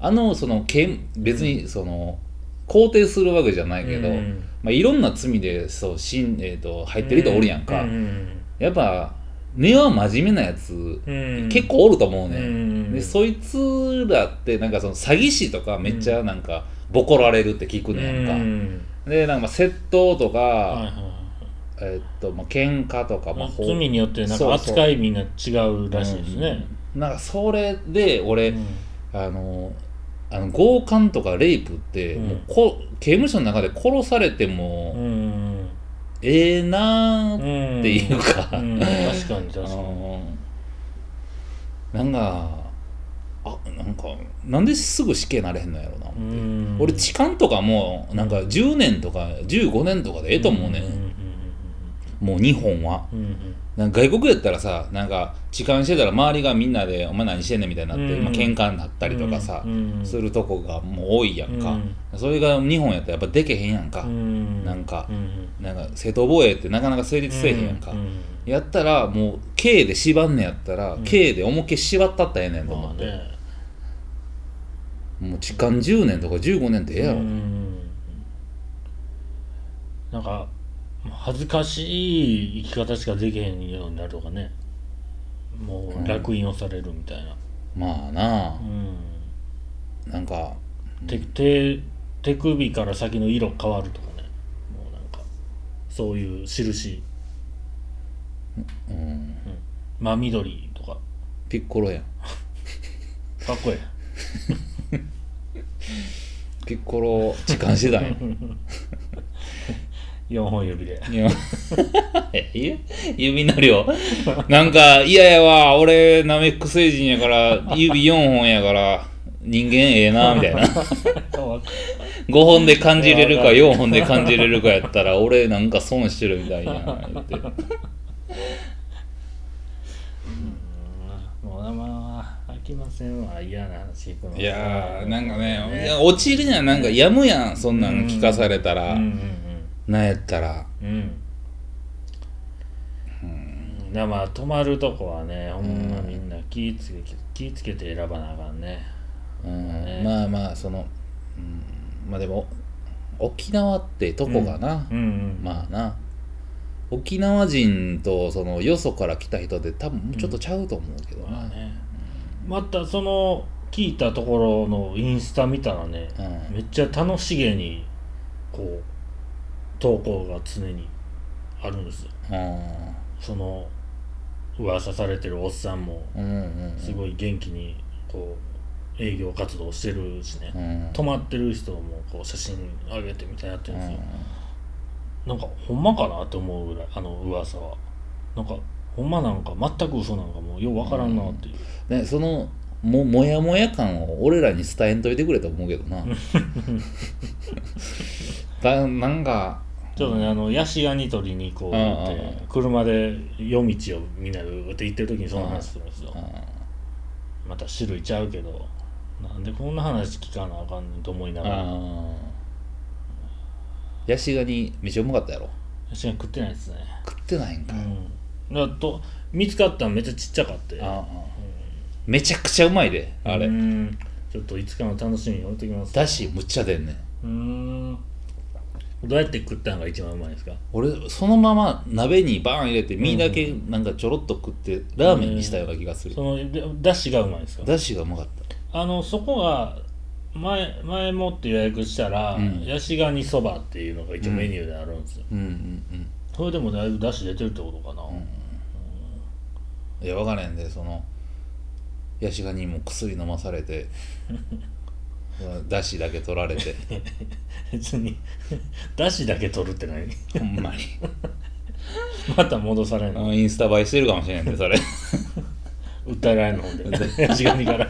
[0.00, 2.18] あのその刑別にその
[2.66, 4.42] 肯定するわけじゃないけど、うん。
[4.62, 8.28] まあ、いろんな罪でそうしん、えー、と入ってる人おるやんか、うんうん。
[8.58, 9.12] やっぱ
[9.58, 11.48] 根は真面目なやつ、うん。
[11.50, 12.92] 結構おると思うね、うん。
[12.92, 18.80] でそいつらってなんかその詐欺師とかめっちゃなんかボコられるって聞くねやんか、うん。
[19.06, 20.90] でなんかまあ窃盗とか、はいは
[21.80, 21.94] いはい。
[21.94, 25.24] えっとまあ喧嘩とか、まあ、罪によってなんか扱いみんな違
[25.68, 26.66] うらしいですね。
[26.94, 27.00] うん。
[27.00, 28.66] なんかそれで俺、うん。
[29.12, 29.72] あの
[30.30, 32.28] あの強姦とかレイプって、うん。
[32.28, 35.27] もうこ刑務所の中で殺されてもうん
[36.20, 38.78] ええなうーんっていうか、うん。
[38.80, 38.88] 確
[39.28, 39.76] かに確あかに。
[39.76, 40.20] の
[41.92, 42.50] なんか
[43.44, 44.02] あなんか
[44.44, 46.06] なんですぐ死刑なれへんのやろうな
[46.78, 52.26] 俺痴漢とかもなんか10年とか15年とかでええと思うね、ん。
[52.26, 53.06] もう日本は。
[53.12, 58.24] うんうんなんか外国やったらさなんか痴漢してたら周りがみんなで「お前何してんねん」みたいになって、うん。
[58.24, 60.00] まあ喧嘩になったりとかさ、うん。
[60.02, 61.70] するとこがもう多いやんか、
[62.12, 62.18] うん。
[62.18, 64.64] それが日本やったらやっぱでけへんやんか、うん。
[64.64, 65.64] なんかうん。
[65.64, 68.08] なんか正当防衛ってなかなか成立せえへんやんか、うん。
[68.46, 71.04] やったらもう刑で縛んねやったら、うん。
[71.04, 73.04] 刑で思いっきり縛ったったらええねんと思って。
[75.20, 77.74] もう痴漢10年とか15年ってええやろ、うん。
[80.10, 80.48] なんか
[81.12, 84.52] 恥ずかしい生き方しかできへんようになるとかね。
[85.58, 87.36] もう烙印をされるみたいな、
[87.76, 88.58] まあな。
[90.06, 90.12] うん。
[90.12, 90.54] なんか
[91.06, 91.80] 手手
[92.22, 94.28] 手首から先の色変わるとかね。
[94.72, 95.20] もうなんか
[95.88, 97.02] そういう印。
[98.90, 99.36] うん。
[100.00, 100.98] 真緑とか。
[101.48, 102.02] ピッコロやん。
[103.44, 103.76] かっこいい
[106.66, 108.14] ピッコロ痴漢してたんや
[110.30, 111.00] 4本指で。
[113.16, 113.86] 指の量。
[114.48, 115.78] なんか嫌やわ。
[115.78, 119.06] 俺ナメック星人やから指4本やから
[119.40, 120.62] 人間ええなみたいな。
[122.28, 126.74] 5本で感じれるか4本で感じれるかやったら俺なんか損してるみたいやん
[127.14, 127.34] 言って。
[131.42, 139.37] もうまあ飽きませんわ嫌な話いやーなんかねいや落ちるにはなんかやむやんそんなん聞かされたら、うんうん
[139.88, 140.66] なんやったら。
[140.82, 140.88] うん。
[143.22, 143.30] うん。
[143.30, 143.32] う
[143.86, 148.84] んだからまあ泊まるとこはねほんまみんな気ぃつけ気ぃつけて選ばなあかんね。
[149.42, 149.84] うん。
[149.84, 150.02] ね。
[150.04, 150.84] まあまあその、
[151.38, 152.46] うん、まあでも
[153.18, 154.98] 沖縄ってとこがな、うん。
[154.98, 155.96] うんまあな。
[156.90, 161.72] 沖縄人とそのよそから来た人で多分ちょっとちゃうと思うけどな、まあね。
[162.46, 166.56] またその聞いたところのインスタ見たらねうん。
[166.56, 167.86] めっちゃ楽しげに
[168.52, 168.82] こう
[169.78, 170.88] 投稿が常に
[171.62, 172.04] あるんです。
[172.04, 172.10] よ
[173.20, 173.66] その
[174.58, 176.26] 噂されてるおっさんもうんう
[176.74, 177.76] んすごい元気に
[178.08, 178.36] こ
[178.98, 180.52] う営業活動してるしね。
[180.54, 180.90] うん。
[180.92, 182.56] 泊まってる人もこう写真
[182.88, 183.98] 上げてみたいなやってるんですよ。
[185.26, 187.76] なんかほんまかなって思うぐらいあの噂は。
[188.34, 188.56] なんか
[188.96, 191.52] ほんまなんか全く嘘なんかもうようわからんなってい
[191.88, 192.48] う、ね、その
[192.82, 196.04] ももやもや感を俺らに伝えんといてくれと思うけどな。
[198.60, 199.62] だなんか
[199.98, 202.34] ちょっとねあのヤシガニ取りに行こう言ってうんうんうん。
[202.48, 206.14] 車で夜道をみんなでうって行ってる時にその話するんですよ。
[206.14, 208.66] うまた種類ちゃうけど。
[209.20, 211.64] なんでこんな話聞かなあかんねんと思いながら。
[211.64, 212.14] ん
[214.06, 215.48] ヤシガニめっちゃうまかったやろ？
[215.90, 216.76] ヤシガニ食ってないですね。
[217.04, 218.04] 食ってないんか、うん。
[218.54, 220.80] だからと見つかったのめっちゃちっちゃかって。
[220.80, 221.04] ああ
[222.06, 223.98] めちゃくちゃうまいであれ、うん。
[224.30, 225.92] ちょっといつかの楽しみに置いときます。
[225.92, 227.26] だしむっちゃ出んねん。
[227.26, 227.98] うん
[229.04, 230.52] どうやって食ったのが一番うまいですか？
[230.72, 237.64] 俺そのまま鍋にバーン入れて身だけなんかちょろっと食ってラーメンにしたような気がする、そのでだしがうまいですか？
[237.64, 238.26] だしがうまかっ
[238.72, 238.80] た。
[238.80, 239.78] あのそこが
[240.34, 242.64] 前前もって予約したら、うん。
[242.64, 245.38] ヤシガニそばっていうのが一応メニューであるんですよ、うん。
[245.38, 246.06] うんうん
[246.36, 248.02] それでもだいぶだし出てるってことかな、
[250.00, 251.04] いや分からへんでその
[252.20, 253.88] ヤシガニも薬飲まされて
[255.68, 256.74] だしだけ取られて。
[257.72, 258.16] 別に。
[258.96, 260.06] だしだけ取るって何？
[260.38, 260.82] ほんまに。
[262.36, 263.32] また戻されるの？
[263.32, 264.78] インスタ映えしてるかもしれんでそれ。
[266.06, 267.22] 訴えられるのほんで。
[267.22, 267.86] ヤシガニから。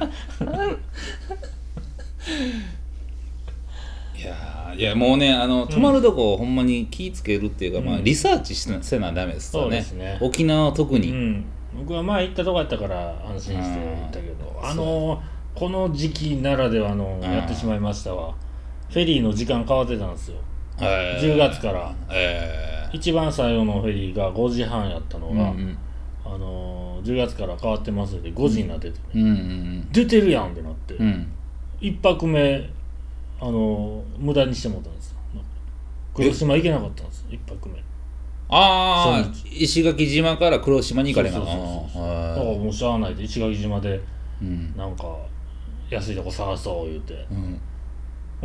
[4.16, 8.04] いやーいやもうねあの泊まるとこほんまに気ぃつけるっていうか、まあうん。
[8.04, 9.84] リサーチしなせなダメですよね。
[9.94, 10.18] ね。
[10.20, 11.44] 沖縄は特に、うん。
[11.78, 15.22] 僕は前行ったとこやったから安心して行ったけどあの
[15.58, 17.30] この時期ならではのうん。
[17.30, 18.34] やってしまいましたわ。
[18.88, 20.36] フェリーの時間変わってたんですよ。
[20.80, 21.34] えー。
[21.34, 21.92] 10月から。
[22.10, 25.78] え一番最後のフェリーが5時半やったのー、うんが、うん。
[26.24, 29.22] あのー10月から変わってますので5時になってて、うん。
[29.22, 31.06] うん出てるやんってなって、うん。
[31.06, 31.32] うん
[31.80, 32.68] 一泊目
[33.40, 35.18] あのー無駄にしてもらったんですよ。
[36.14, 37.78] 黒島行けなかったんです一泊目。
[38.50, 44.00] ああ石垣島から黒島に行かれなそうそうそうそうだからもうしゃあないで石垣島で
[44.40, 44.74] うん。
[44.76, 45.04] なんか
[45.90, 47.26] 安いとこ探そう言うて。
[47.30, 47.60] うん。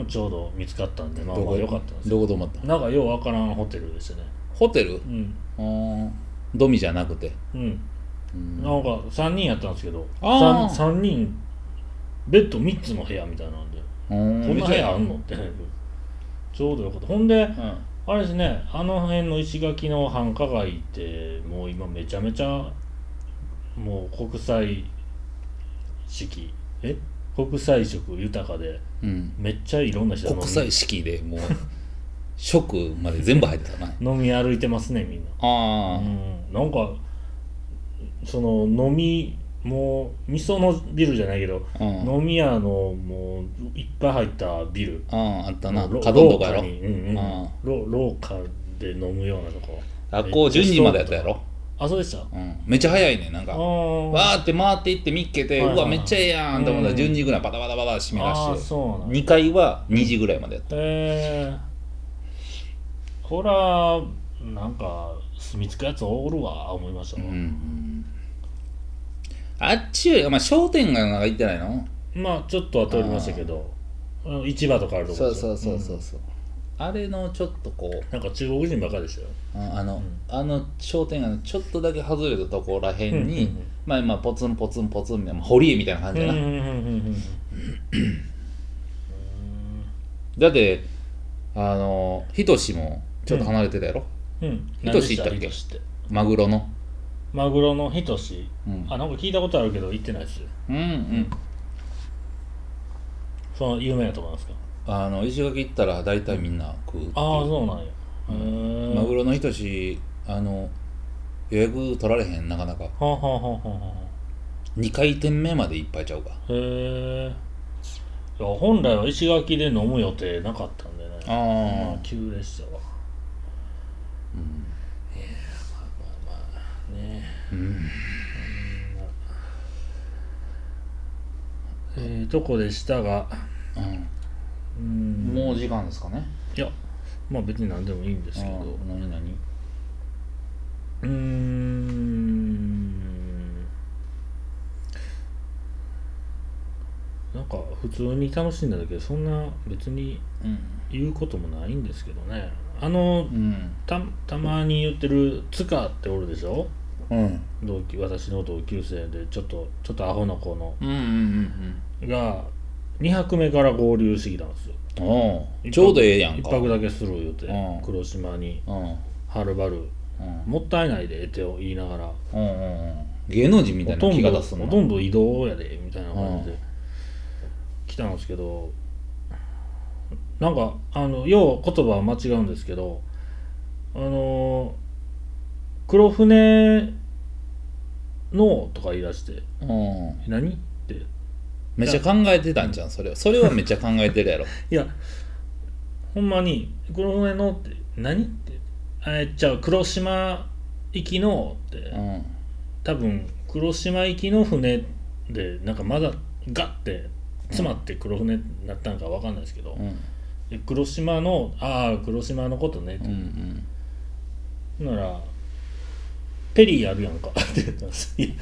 [0.08, 2.66] ちょうど見つかったんでまあまあ良かったんですよどこ泊まった？
[2.66, 4.24] なんかようわからんホテルでしたね。
[4.56, 5.00] ホテル？
[5.58, 6.12] うん。
[6.56, 7.32] ドミじゃなくて？
[7.54, 7.80] うん。
[8.34, 8.64] うん。
[8.64, 10.70] なんか3人やったんですけどあー。
[10.70, 11.36] 3, 人
[12.28, 13.78] ベッド3つの部屋みたいなんで
[14.10, 15.14] こんな部屋あんの？
[15.14, 15.36] って。
[16.52, 17.08] ちょうどよかった。
[17.08, 17.78] ほんでうん。
[18.06, 22.70] あれですねあの辺の石垣の繁華街ってもう今めちゃめちゃ
[23.78, 24.84] もう国際
[26.08, 26.52] 式
[26.82, 26.98] え？
[27.36, 29.34] 国際色豊かでうん。
[29.38, 31.40] めっちゃいろんな人国際式でもう
[32.38, 33.78] 食まで全部入ってた。
[33.78, 35.26] な飲み歩いてますねみんな。
[35.40, 36.54] ああ、うん。
[36.54, 36.94] なんか
[38.26, 41.88] その飲みもう味噌のビルじゃないけど、うん。
[42.16, 45.04] 飲み屋のもういっぱい入ったビル。
[45.10, 45.88] あああったな。
[45.88, 46.58] ロ角んとこやろ。
[46.58, 46.80] 廊下に。
[46.80, 48.64] うんうん。
[48.80, 49.82] で飲むようなとこ。
[50.12, 51.42] 学校12時までやったやろ、
[51.84, 52.24] あそうでした？
[52.32, 53.54] うん、めっちゃ早いねなんか。
[53.54, 55.78] あわーって回っていって見っけて、はいはいはい。
[55.78, 57.00] うわめっちゃええやんと思ったらうん。
[57.02, 58.62] 12時ぐらいバタバタバタ閉めあー出し。
[58.64, 60.76] てそうなん2階は2時ぐらいまでやった。
[60.76, 61.54] へえ
[63.22, 64.02] こら
[64.54, 67.22] なんか住み着くやつおるわ思いました。
[67.22, 68.06] わ、うんうん。
[69.60, 71.88] あっちよりまあ商店街なんか行ってないの？
[72.16, 73.72] まあちょっとは通りましたけど。
[74.26, 76.20] あの市場とかあるとこそうそうそうそうそう、
[76.78, 79.28] あれのちょっとこうなんか中国人ばっかりでしたよ。
[79.56, 83.64] ああの、あの商店街のちょっとだけ外れたところらへんに、うんうんうん。
[83.86, 88.26] まあ今ポツンポツンポツンみたいなまあ堀江みたいな感じやな、うんうんうんうんうん。
[90.38, 90.84] だって
[91.56, 94.04] あのひとしもちょっと離れてたやろ、
[94.42, 94.74] うん。
[94.84, 95.50] ひとし行ったっけ？
[96.10, 96.68] マグロの？
[97.32, 98.88] マグロのひとしうん。
[98.90, 101.30] あなんか聞いたことあるけど行ってないですうんうん。
[103.56, 104.54] その有名なとこなんですか？
[104.86, 107.14] あの石垣行ったら大体みんな食うっていう。
[107.16, 107.84] ああそうなんや。
[107.84, 107.88] へ
[108.30, 110.70] えマグロの人しあの
[111.50, 112.84] 予約取られへんなかなか。
[112.84, 113.94] はあはあはあはあは
[114.78, 116.32] 2回転目までいっぱいちゃうか。
[116.32, 116.56] あへ
[117.30, 117.36] え
[118.40, 121.12] 本来は石垣で飲む予定なかったんでね。
[121.28, 122.82] ああまあ急でしたわ
[124.36, 124.42] うん。
[125.18, 125.28] いや
[125.72, 125.84] まあ
[126.28, 127.24] まあまあね。
[127.52, 127.90] うん。
[131.96, 133.28] ええとこでしたが
[133.78, 134.08] うん
[134.80, 135.34] うん。
[135.34, 136.26] もう時間ですかね。
[136.56, 136.70] いや
[137.30, 138.58] まあ別に何でもいいんですけど。
[138.58, 139.36] うん何何？
[141.02, 142.94] うーん。
[147.34, 150.60] なんか普通に楽しんだだけでそんな別にうん。
[150.92, 152.52] 言うこともないんですけどね。
[152.80, 153.76] あのうん。
[153.88, 156.68] たたまに言ってる塚っておるでしょ？
[157.10, 157.42] うん。
[157.64, 160.76] 同級私の同級生でちょっとちょっとアホな子の。
[160.80, 162.08] うんうんうん。
[162.08, 162.44] が
[163.04, 164.76] 2泊目から合流してきたんですよ。
[165.64, 165.72] うん。
[165.72, 167.82] ちょうどええやん一か泊だけする言うてうん。
[167.84, 168.78] 黒島にうん。
[168.82, 168.96] うん
[169.28, 169.90] はるばる。
[170.46, 172.12] もったいないでって言いながら。
[172.34, 173.06] うんうんうん。
[173.28, 176.58] 芸能人みたいなとんどが出すほとんど移動やでみたいな感じで。
[177.94, 178.72] 来たんですけど
[180.40, 183.02] なんかあの要は言葉は間違うんですけど
[183.94, 184.74] あの
[185.88, 186.92] 黒船
[188.32, 190.58] のとか言い出してうん「何?」
[191.76, 193.16] めっちゃ考えてたんじゃんそれは。
[193.16, 194.46] それはめっちゃ考えてるやろ。
[194.70, 194.88] いや
[196.14, 198.54] ほんまに「黒船の」って「何?」って
[199.08, 200.50] 「えじゃあ黒島
[200.92, 202.26] 行きの」ってうん。
[202.84, 204.84] 多分黒島行きの船
[205.30, 206.12] でなんかまだ
[206.52, 207.10] ガッて
[207.48, 209.96] 詰まって黒船になったんかわかんないですけど、うん。
[210.50, 213.06] で黒島のああ黒島のことねって。
[213.06, 213.66] うん
[214.80, 214.86] うん。
[214.86, 215.20] なら
[216.54, 218.36] ペリーあるやんかって言ったんですいや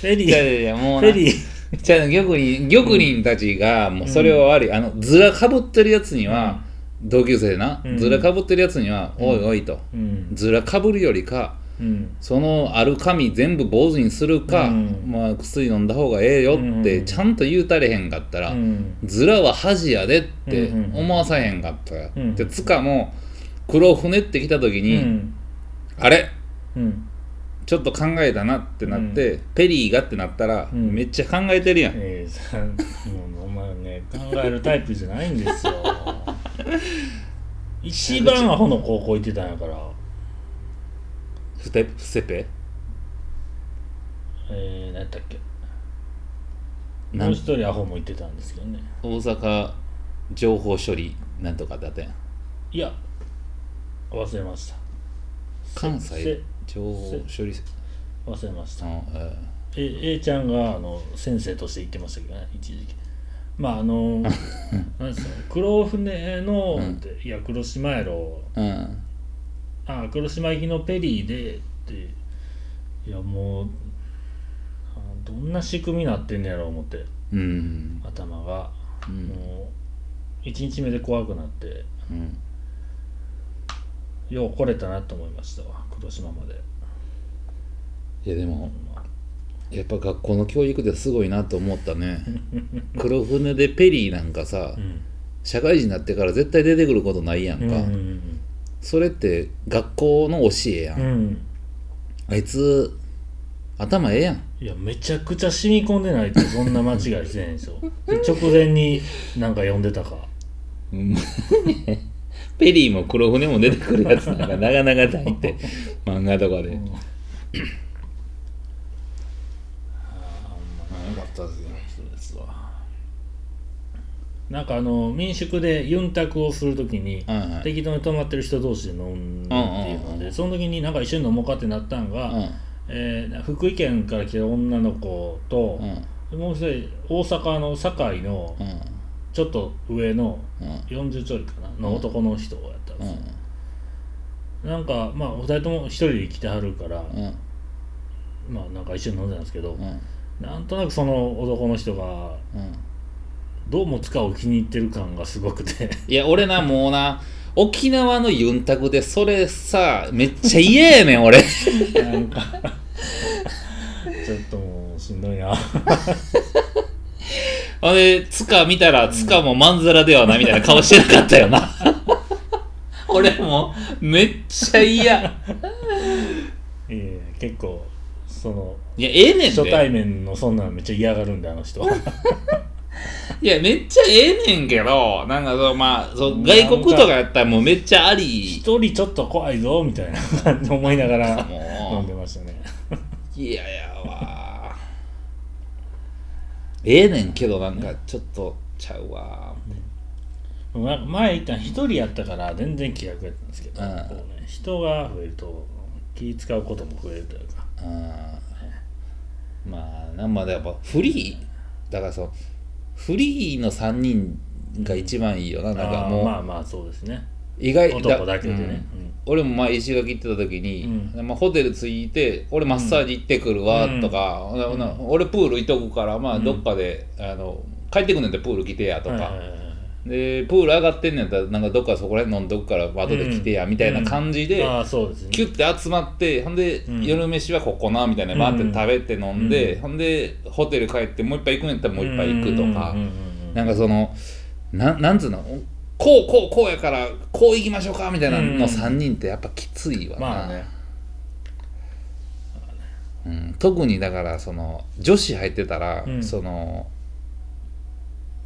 [0.00, 1.12] ペリーいやいやもうな。
[1.12, 6.60] ペリー じゃあ玉林玉林たちがもうそれは悪い、あのずらかぶってるやつには、
[7.02, 7.98] 同級生でな、うん。
[7.98, 9.26] ずらかぶってるやつには、うん。
[9.26, 10.26] おいおいとうん。
[10.34, 12.10] ずらかぶるよりかうん。
[12.20, 14.96] そのある髪全部坊主にするか、うん。
[15.06, 17.04] まあ、薬飲んだ方がええよってうん。
[17.04, 18.84] ちゃんと言うたれへんかったら、うん。
[19.04, 22.34] ずらは恥やでってうん思わさへんかったら、うん。
[22.34, 23.12] でつかも
[23.66, 25.32] 黒船って来た時うに、ん。
[25.98, 26.28] あれ？
[26.76, 27.08] うん
[27.64, 30.92] ちょっと考えたなってなって、ペリーがってなったら、うん。
[30.92, 35.72] めっちゃ考えてるやん、ええさもうお前ね考えるタイプじゃないんですよ。
[37.82, 39.76] 一番アホの高校行ってたんやから。
[41.58, 42.46] ふてふせぺ？
[44.50, 45.38] えー、何やったっけ？
[47.12, 48.82] なもうん一人アホも行ってたんですけどね。
[49.02, 49.72] 大阪
[50.34, 52.14] 情報処理なんとかだったやん。
[52.72, 52.92] いや
[54.10, 54.76] 忘れました。
[55.74, 56.40] 関せ西
[56.72, 57.54] 情報処理
[58.26, 58.86] 忘れました。
[58.86, 58.92] うん
[59.76, 60.14] ええ。
[60.14, 62.94] A ちゃんがあの先生として行ってましたけどね一時期。
[63.58, 64.20] まああの
[64.98, 67.00] なんですか黒船の、うん。
[67.22, 68.40] いや黒島やろ。
[68.56, 69.02] えうん。
[69.86, 72.08] あ黒島行きのペリーでって
[73.06, 73.66] いやもう
[74.96, 77.04] あどんな仕組みになってんねやろう思って。
[77.32, 78.00] うん。
[78.02, 78.70] 頭が、
[79.08, 79.26] うん。
[79.26, 79.70] も
[80.42, 81.84] う1日目で怖くなって。
[82.10, 82.38] うん。
[84.30, 86.60] よう来れたなと思いましたわ黒島まで、
[88.24, 89.04] いやでもまあ
[89.70, 92.24] やっぱ学校の教育ですごいなと思ったね。
[92.98, 95.00] 黒船でペリーなんかさうん。
[95.44, 98.20] 社会人になってから絶対出てくることないやんか、うん
[98.80, 101.06] それって学校の教えやん、うん。
[101.06, 101.38] うん
[102.28, 102.96] あいつ
[103.78, 104.42] 頭ええやん。
[104.60, 107.74] いやめちゃくちゃ染み込んでないとそんな間違いしてないんですよ
[108.06, 109.00] で直前に
[109.36, 110.16] なんか読んでたか。
[110.92, 111.16] うん
[112.62, 115.08] ペリーも黒船も出てくるやつなんかなかなかないっ
[115.40, 115.56] て。
[116.06, 116.84] 漫画とかで、うん。
[116.86, 116.92] よか
[121.24, 121.68] ったですよ。
[121.96, 122.70] そうですわ。
[124.48, 127.62] なんかあの民宿でユンタクをするときにはいはい。
[127.64, 130.18] 適当に泊まってる人同士で飲んでっていうのうんうんうんうん。
[130.20, 132.48] でその時になんか一緒に飲もうかってなったんが、うん。
[132.88, 135.80] えー福井県から来た女の子と
[136.32, 136.38] う、ん。
[136.38, 138.91] もう一人大阪の堺のうん
[139.32, 140.68] ちょっと上のうん。
[140.88, 143.16] 40ちょいかなの男の人をやったんですよ、
[144.64, 147.34] なんかまあお二人とも一人で来てはるから、うん。
[148.48, 150.00] まあなんか一緒に飲んでたんですけど、うん。
[150.40, 152.72] なんとなくその男の人がうん。
[153.70, 155.88] どうも塚を気に入ってる感がすごくて。
[156.08, 157.22] いや俺なもうな
[157.54, 161.42] 沖縄のユンタクでそれさめっちゃ嫌やねん俺。
[161.94, 162.40] なんか。
[164.24, 165.52] ちょっともうしんどいな
[167.84, 171.68] あれ、ツカ見たら、ツカもまんざらではないみたいな顔してなかったよな。
[173.08, 174.92] 俺もめっちゃ嫌。
[174.94, 175.14] いや
[176.88, 177.84] いや結構
[178.26, 181.82] そのいやええねん初対で面のそんなのめっちゃ嫌がるんであの人。
[183.42, 188.24] いやめっちゃええねんけどなんかそうまあそう外国とかやったらもうめっちゃあり。
[188.24, 191.98] 一人ちょっと怖いぞみたいな感じで思いながらも。
[191.98, 192.62] 飲んでましたね。
[193.36, 193.88] ういやや。
[193.88, 193.91] わ
[196.84, 199.54] ええねんけどなんかちょっとちゃうわ
[200.74, 203.88] ま前言った一人やったから全然気楽やったんですけど、うん。
[203.88, 205.66] こうね、人が増えると
[206.14, 207.66] 気使うことも増えるというか。
[207.82, 209.70] うん。
[209.70, 212.30] まあなんまでやっぱフリーだからそう
[212.96, 214.38] フリーの3人
[214.82, 217.24] が一番いいよななんかあーもうまあまあそうですね
[217.62, 219.12] 意外男だけでね、うん。
[219.24, 220.84] 俺も前石垣行ってた時に、
[221.16, 224.00] うまあ、ホテル着いて俺マッサージ行ってくるわうん。
[224.00, 226.44] とか、ほなほな俺プール行っとくからまあうん。
[226.44, 229.32] どっかで、あの帰ってくんねんてプール来てやとか、
[230.04, 235.30] でプール上がってんねんやったらなんかどっかそこら辺飲んどくから後で来てやみたいな感じで、ああそうですね。
[235.30, 237.04] キュッて集まってほんで、うん。
[237.04, 239.80] 夜飯はここなみたいなバーって食べて飲んで、うん。
[239.82, 243.54] ほんでホテル帰ってもう一杯行くんやったらもう一杯行くとか、うんうんうんうん。
[243.54, 244.12] なんかその
[244.72, 245.44] ななんつうの？
[246.02, 250.64] こうこうこうやからこう行きましょうかみたいなうんの3人ってやっぱきついわな、まあね。
[253.24, 256.24] うん、特にだからその女子入ってたら、うん。
[256.24, 256.88] その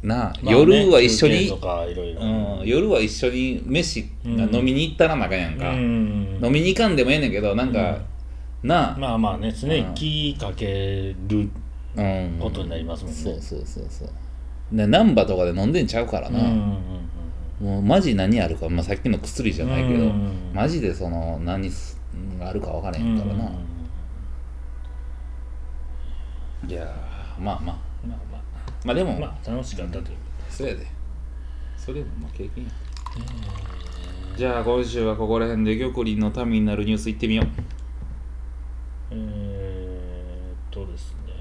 [0.03, 6.39] なあ、まあね夜は一緒に、うん、夜は一緒に飯、うん飲みに行ったらなあかんやんか、うん。
[6.43, 7.97] 飲みに行かんでもええねんけどなんか、
[8.61, 11.49] なあ、まあまあね常に気かける
[11.95, 13.19] うん、ことになりますもんね。
[13.19, 14.09] そうそうそうそう。
[14.71, 17.06] で難波とかで飲んでんちゃうからな、うんうんうん
[17.59, 20.11] もうマジ何あるか、まあ、さっきの薬じゃないけど、
[20.53, 21.99] マジでその何す
[22.39, 23.51] あるか分からへんからな、
[26.67, 27.77] いやーまあまあ。
[28.07, 28.41] まあま
[28.85, 30.17] まあでも、あまあ楽しかったという。
[30.49, 30.87] そうやで。
[31.75, 32.69] それもまあ経験や。
[34.35, 37.47] じゃあ今週はここら辺で玉林のためになるニュースいってみよう。
[39.11, 41.33] えーっとですね。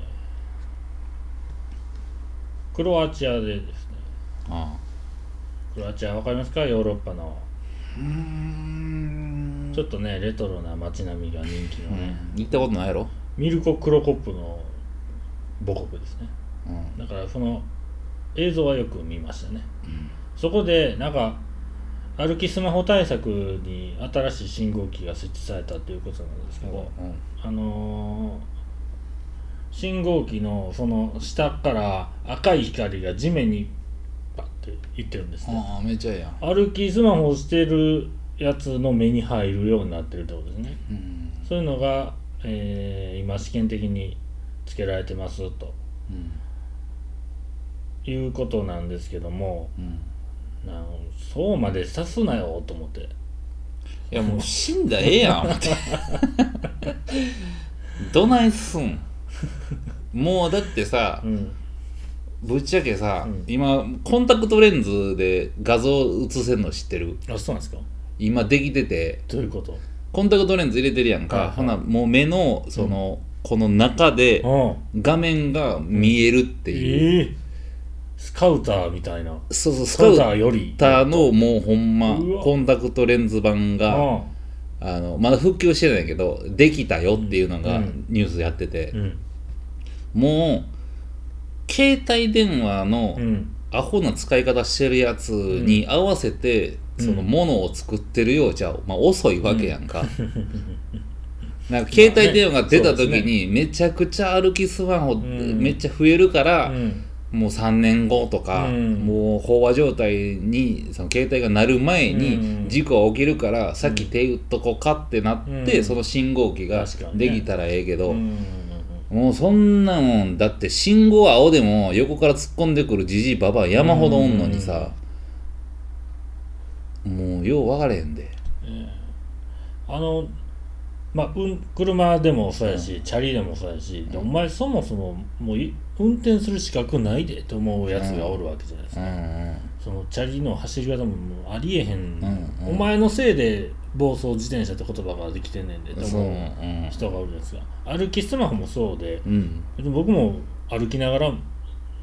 [2.72, 3.96] クロアチアでですね。
[4.48, 4.74] あ
[5.76, 6.62] クロアチアわかりますか？
[6.62, 7.36] ヨーロッパの。
[7.96, 9.72] あうん。
[9.74, 13.06] ちょっとねレトロな街並みが人気のね、行ったことないやろ、
[13.36, 14.58] ミルコ・クロコップの
[15.66, 16.26] 母国ですね。
[16.66, 16.98] うん。
[16.98, 17.62] だからその
[18.34, 19.60] 映像はよく見ましたね、
[20.34, 21.36] そこでなんか
[22.16, 26.90] 歩きスマホ対策に新しい信号機が設置されたということなんですけど、
[27.42, 28.56] あのー
[29.72, 33.68] 信号機のその下から赤い光が地面に
[34.66, 35.54] パッていってるんですね。
[35.56, 38.08] ああめっちゃええやん、歩きスマホをしてる
[38.38, 40.76] やつの目に入るようになってるってことですね。
[40.90, 41.32] うん。
[41.48, 42.14] そういうのが、
[42.44, 44.16] えー今試験的に
[44.66, 45.74] つけられてますと。
[46.10, 46.32] うん。
[48.08, 50.00] いうことなんですけどもうん。
[50.70, 50.86] なん
[51.16, 53.08] そうまでさすなよと思って。
[54.10, 55.68] いやもう死んだらええやん思って。
[58.12, 58.98] どないすん。
[60.12, 61.52] もうだってさうん
[62.46, 63.44] ぶっちゃけさ、うん。
[63.46, 65.90] 今コンタクトレンズで画像
[66.24, 67.18] 映せんの知ってる？
[67.28, 67.78] あそうなんですか？
[68.18, 69.22] 今できてて。
[69.28, 69.76] どういうこと？
[70.12, 71.56] コンタクトレンズ入れてるやんか、はいはい。
[71.56, 75.02] ほなもう目のその、この中でうん。
[75.02, 77.36] 画面が見えるっていう、ええ
[78.16, 79.38] スカウターみたいな。
[79.50, 84.22] そうそうススカウタカウターよりーのもうほんまコンタクトレンズ版がう
[84.80, 88.06] あのまだ復旧してないけどできたよっていうのがうん。
[88.08, 89.18] ニュースやってて、んうん。
[90.14, 90.75] もう
[91.68, 93.52] 携帯電話のうん。
[93.72, 100.02] アホな使い方してるやつに合わせて、そのものを作ってるようじゃ、まあ、遅いわけやんか。
[101.68, 105.58] なんか携帯電話が出た時にめちゃくちゃ歩きスマホん。
[105.58, 107.02] めっちゃ増えるから、うん。
[107.32, 108.94] もう3年後とか、うん。
[109.04, 112.64] もう飽和状態にその携帯が鳴る前うん。
[112.64, 115.84] に事故が起きるから、さっき手打っとこうかってなって、うん。
[115.84, 118.38] その信号機ができたらええけど、うん
[119.10, 124.90] もうそんなもんだって信号青でも横から突っ込んでくるじじいばばあ山ほどおんのにさ、
[127.04, 128.28] もうよう分かれへんで。
[129.88, 130.26] あの
[131.14, 139.56] まあ、うん、車でもそうやし、チャリでもそうやし、でお前そもそももうい運転する資格ないでと思うやつがおるわけじゃないですうか、ん。
[139.82, 142.52] そのチャリの走り方ももうありえへん、うん。
[142.66, 142.70] うん。
[142.70, 147.62] お前のせいで暴走自転車って言葉ができてんねんでと思ううん人がおるんですが。
[147.84, 149.64] 歩きスマホもそうでうん。
[149.78, 150.36] 僕も
[150.68, 151.32] 歩きながら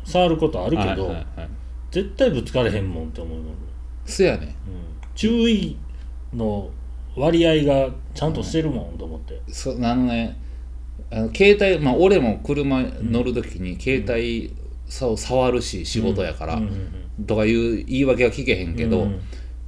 [0.04, 1.50] 触ることあるけど、はいはいはい。
[1.92, 3.56] 絶対ぶつかれへんもんって思うの、うん、
[4.06, 4.56] そやね
[5.16, 5.78] 注意
[6.34, 6.70] の
[7.16, 10.40] 割合がちゃんとしてるもんと思って、そあのね
[11.12, 14.56] あの携帯まあ俺も車乗る時に携帯
[14.88, 16.64] さを触るし仕事やから、うん。
[16.64, 17.26] うん。
[17.28, 19.22] とかいう言い訳は聞けへんけど、うん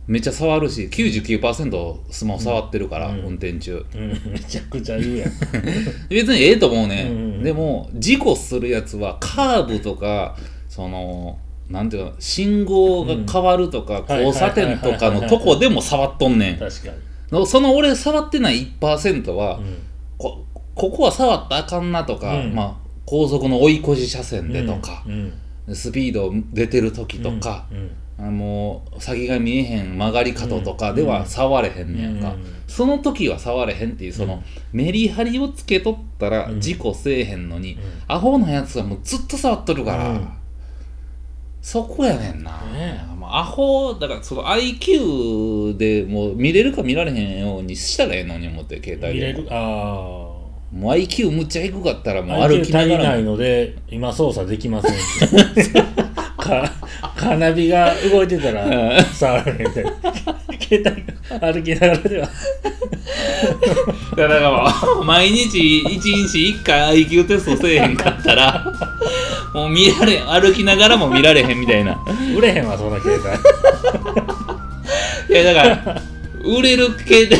[0.07, 3.19] めっちゃ触るし99%スマホ触ってるから、うん。
[3.21, 3.83] 運転中。
[3.95, 5.31] うんめちゃくちゃ言うやん。
[6.09, 10.35] 別にええと思うね、うんでも事故するやつはカーブとか
[10.67, 11.37] その
[11.69, 16.57] なんていうの信号が変わるとか、うん交差点とかのとこでも触っとんねん。
[16.57, 16.91] 確か
[17.31, 19.77] のその俺触ってない1%は、に、うん。
[20.17, 20.45] こ
[20.75, 22.53] ここは触ったらあかんなとか、うん。
[22.53, 22.75] まあ、
[23.05, 25.33] 高速の追い越し車線でとかう、ん。
[25.73, 32.45] スピード出てる時とか、うんあもう先が見えへん曲がり角とかでは触れへんねやんか、うん。
[32.67, 34.41] その時は触れへんっていうその、
[34.71, 36.61] メリハリをつけとったらうん。
[36.61, 37.79] 事故せえへんのに、うん。
[38.07, 40.27] アホなやつはもうずっと触っとるから、うん。
[41.61, 49.47] そこやねんな、ねもうアホだからその IQ でもう見れるか見られへんようにしたらええのに思って携帯で見れる？
[49.49, 49.55] あ
[50.71, 54.93] もう IQ むっちゃ低かったらあもう歩きながら足りないので今操作できません
[56.47, 56.71] か
[57.15, 59.91] カーナビが動いてたら触られへんみたいな。
[60.59, 62.27] 携帯が歩きながらでは。
[64.15, 68.65] だからもう毎日1日1回 IQ テストせえへんかったら
[69.53, 72.03] もう見られん歩きながらも見られへんみたいな。
[72.35, 73.29] 売れへんわそんな携帯。
[75.33, 76.01] いやだから
[76.43, 77.37] 売れる携帯だ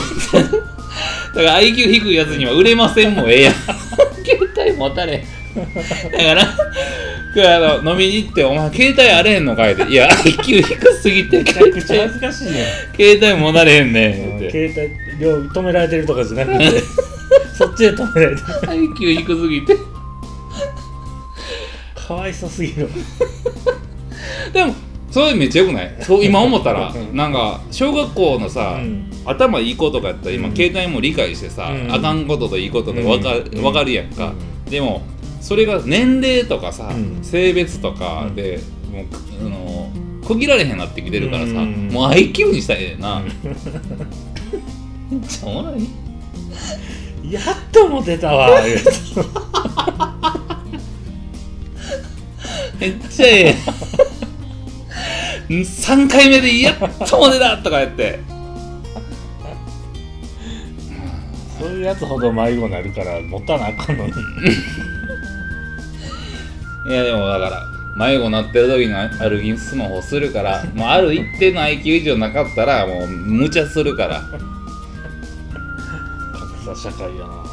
[1.33, 3.53] から IQ 低いやつには売れませんもんええやん。
[4.25, 5.23] 携帯持たれ
[5.55, 6.57] だから
[7.43, 12.65] あの飲みに行って「お前携帯あれへんのかい?」って「いや IQ 低すぎてめちゃ携くちゃ恥ずかしいね。
[12.97, 14.51] 帯携帯持たれへんねん」って。
[14.51, 16.81] 携帯両止められてるとかじゃなくて。
[17.57, 18.47] そっちで止められてる。
[18.93, 19.77] IQ 低すぎて。
[22.07, 22.87] かわいそすぎる
[24.53, 24.75] でも
[25.09, 25.95] それめっちゃよくない？
[26.01, 27.15] そう今思ったら うん。
[27.17, 29.09] なんか小学校のさ、うん。
[29.25, 30.55] 頭いい子とかやったら今、うん。
[30.55, 31.91] 携帯も理解してさ、うん。
[31.93, 33.43] あかんことといいことで分か,、うん。
[33.61, 34.33] 分かるやんか、
[34.67, 35.01] うでも
[35.45, 37.23] それが年齢とかさ、うん。
[37.23, 38.59] 性別とかで、
[38.91, 39.05] もう
[39.41, 39.91] あの
[40.25, 41.89] 区切られへんなってきてるからさ、うん。
[41.89, 43.33] もう IQ にしたいねんな、めっ
[45.21, 45.87] ちゃおもろい。
[47.31, 48.59] やっとモテたわ。
[52.79, 53.55] めっちゃええ。
[55.47, 56.75] 3回目でやっ
[57.07, 58.19] とも出たとかやって。
[61.59, 64.13] そういうやつほど迷子になるから持たなあかんのに
[66.87, 67.63] いやでもだから
[67.95, 74.21] 迷子なってる時に歩きスマホするから もうある一定の IQ 以上なかったらもう無茶するから。
[76.33, 77.45] 格差社会やな。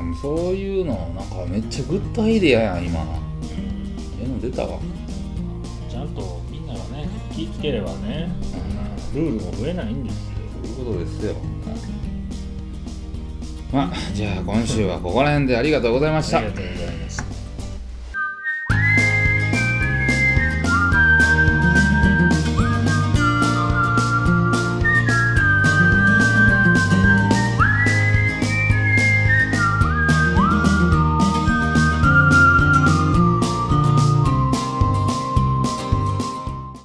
[0.00, 3.00] うんそういうのなんかめっちゃグッドアイデアやん今。
[4.20, 4.78] ええの出たわ。
[5.90, 8.30] ちゃんとみんながね気ぃつければね
[9.14, 10.20] ルールも増えないんですよ。
[10.76, 11.34] そういうことですよ。
[13.72, 16.38] まあじゃあ今週はここら辺でありがとうございました。
[16.38, 17.31] ありがとうございました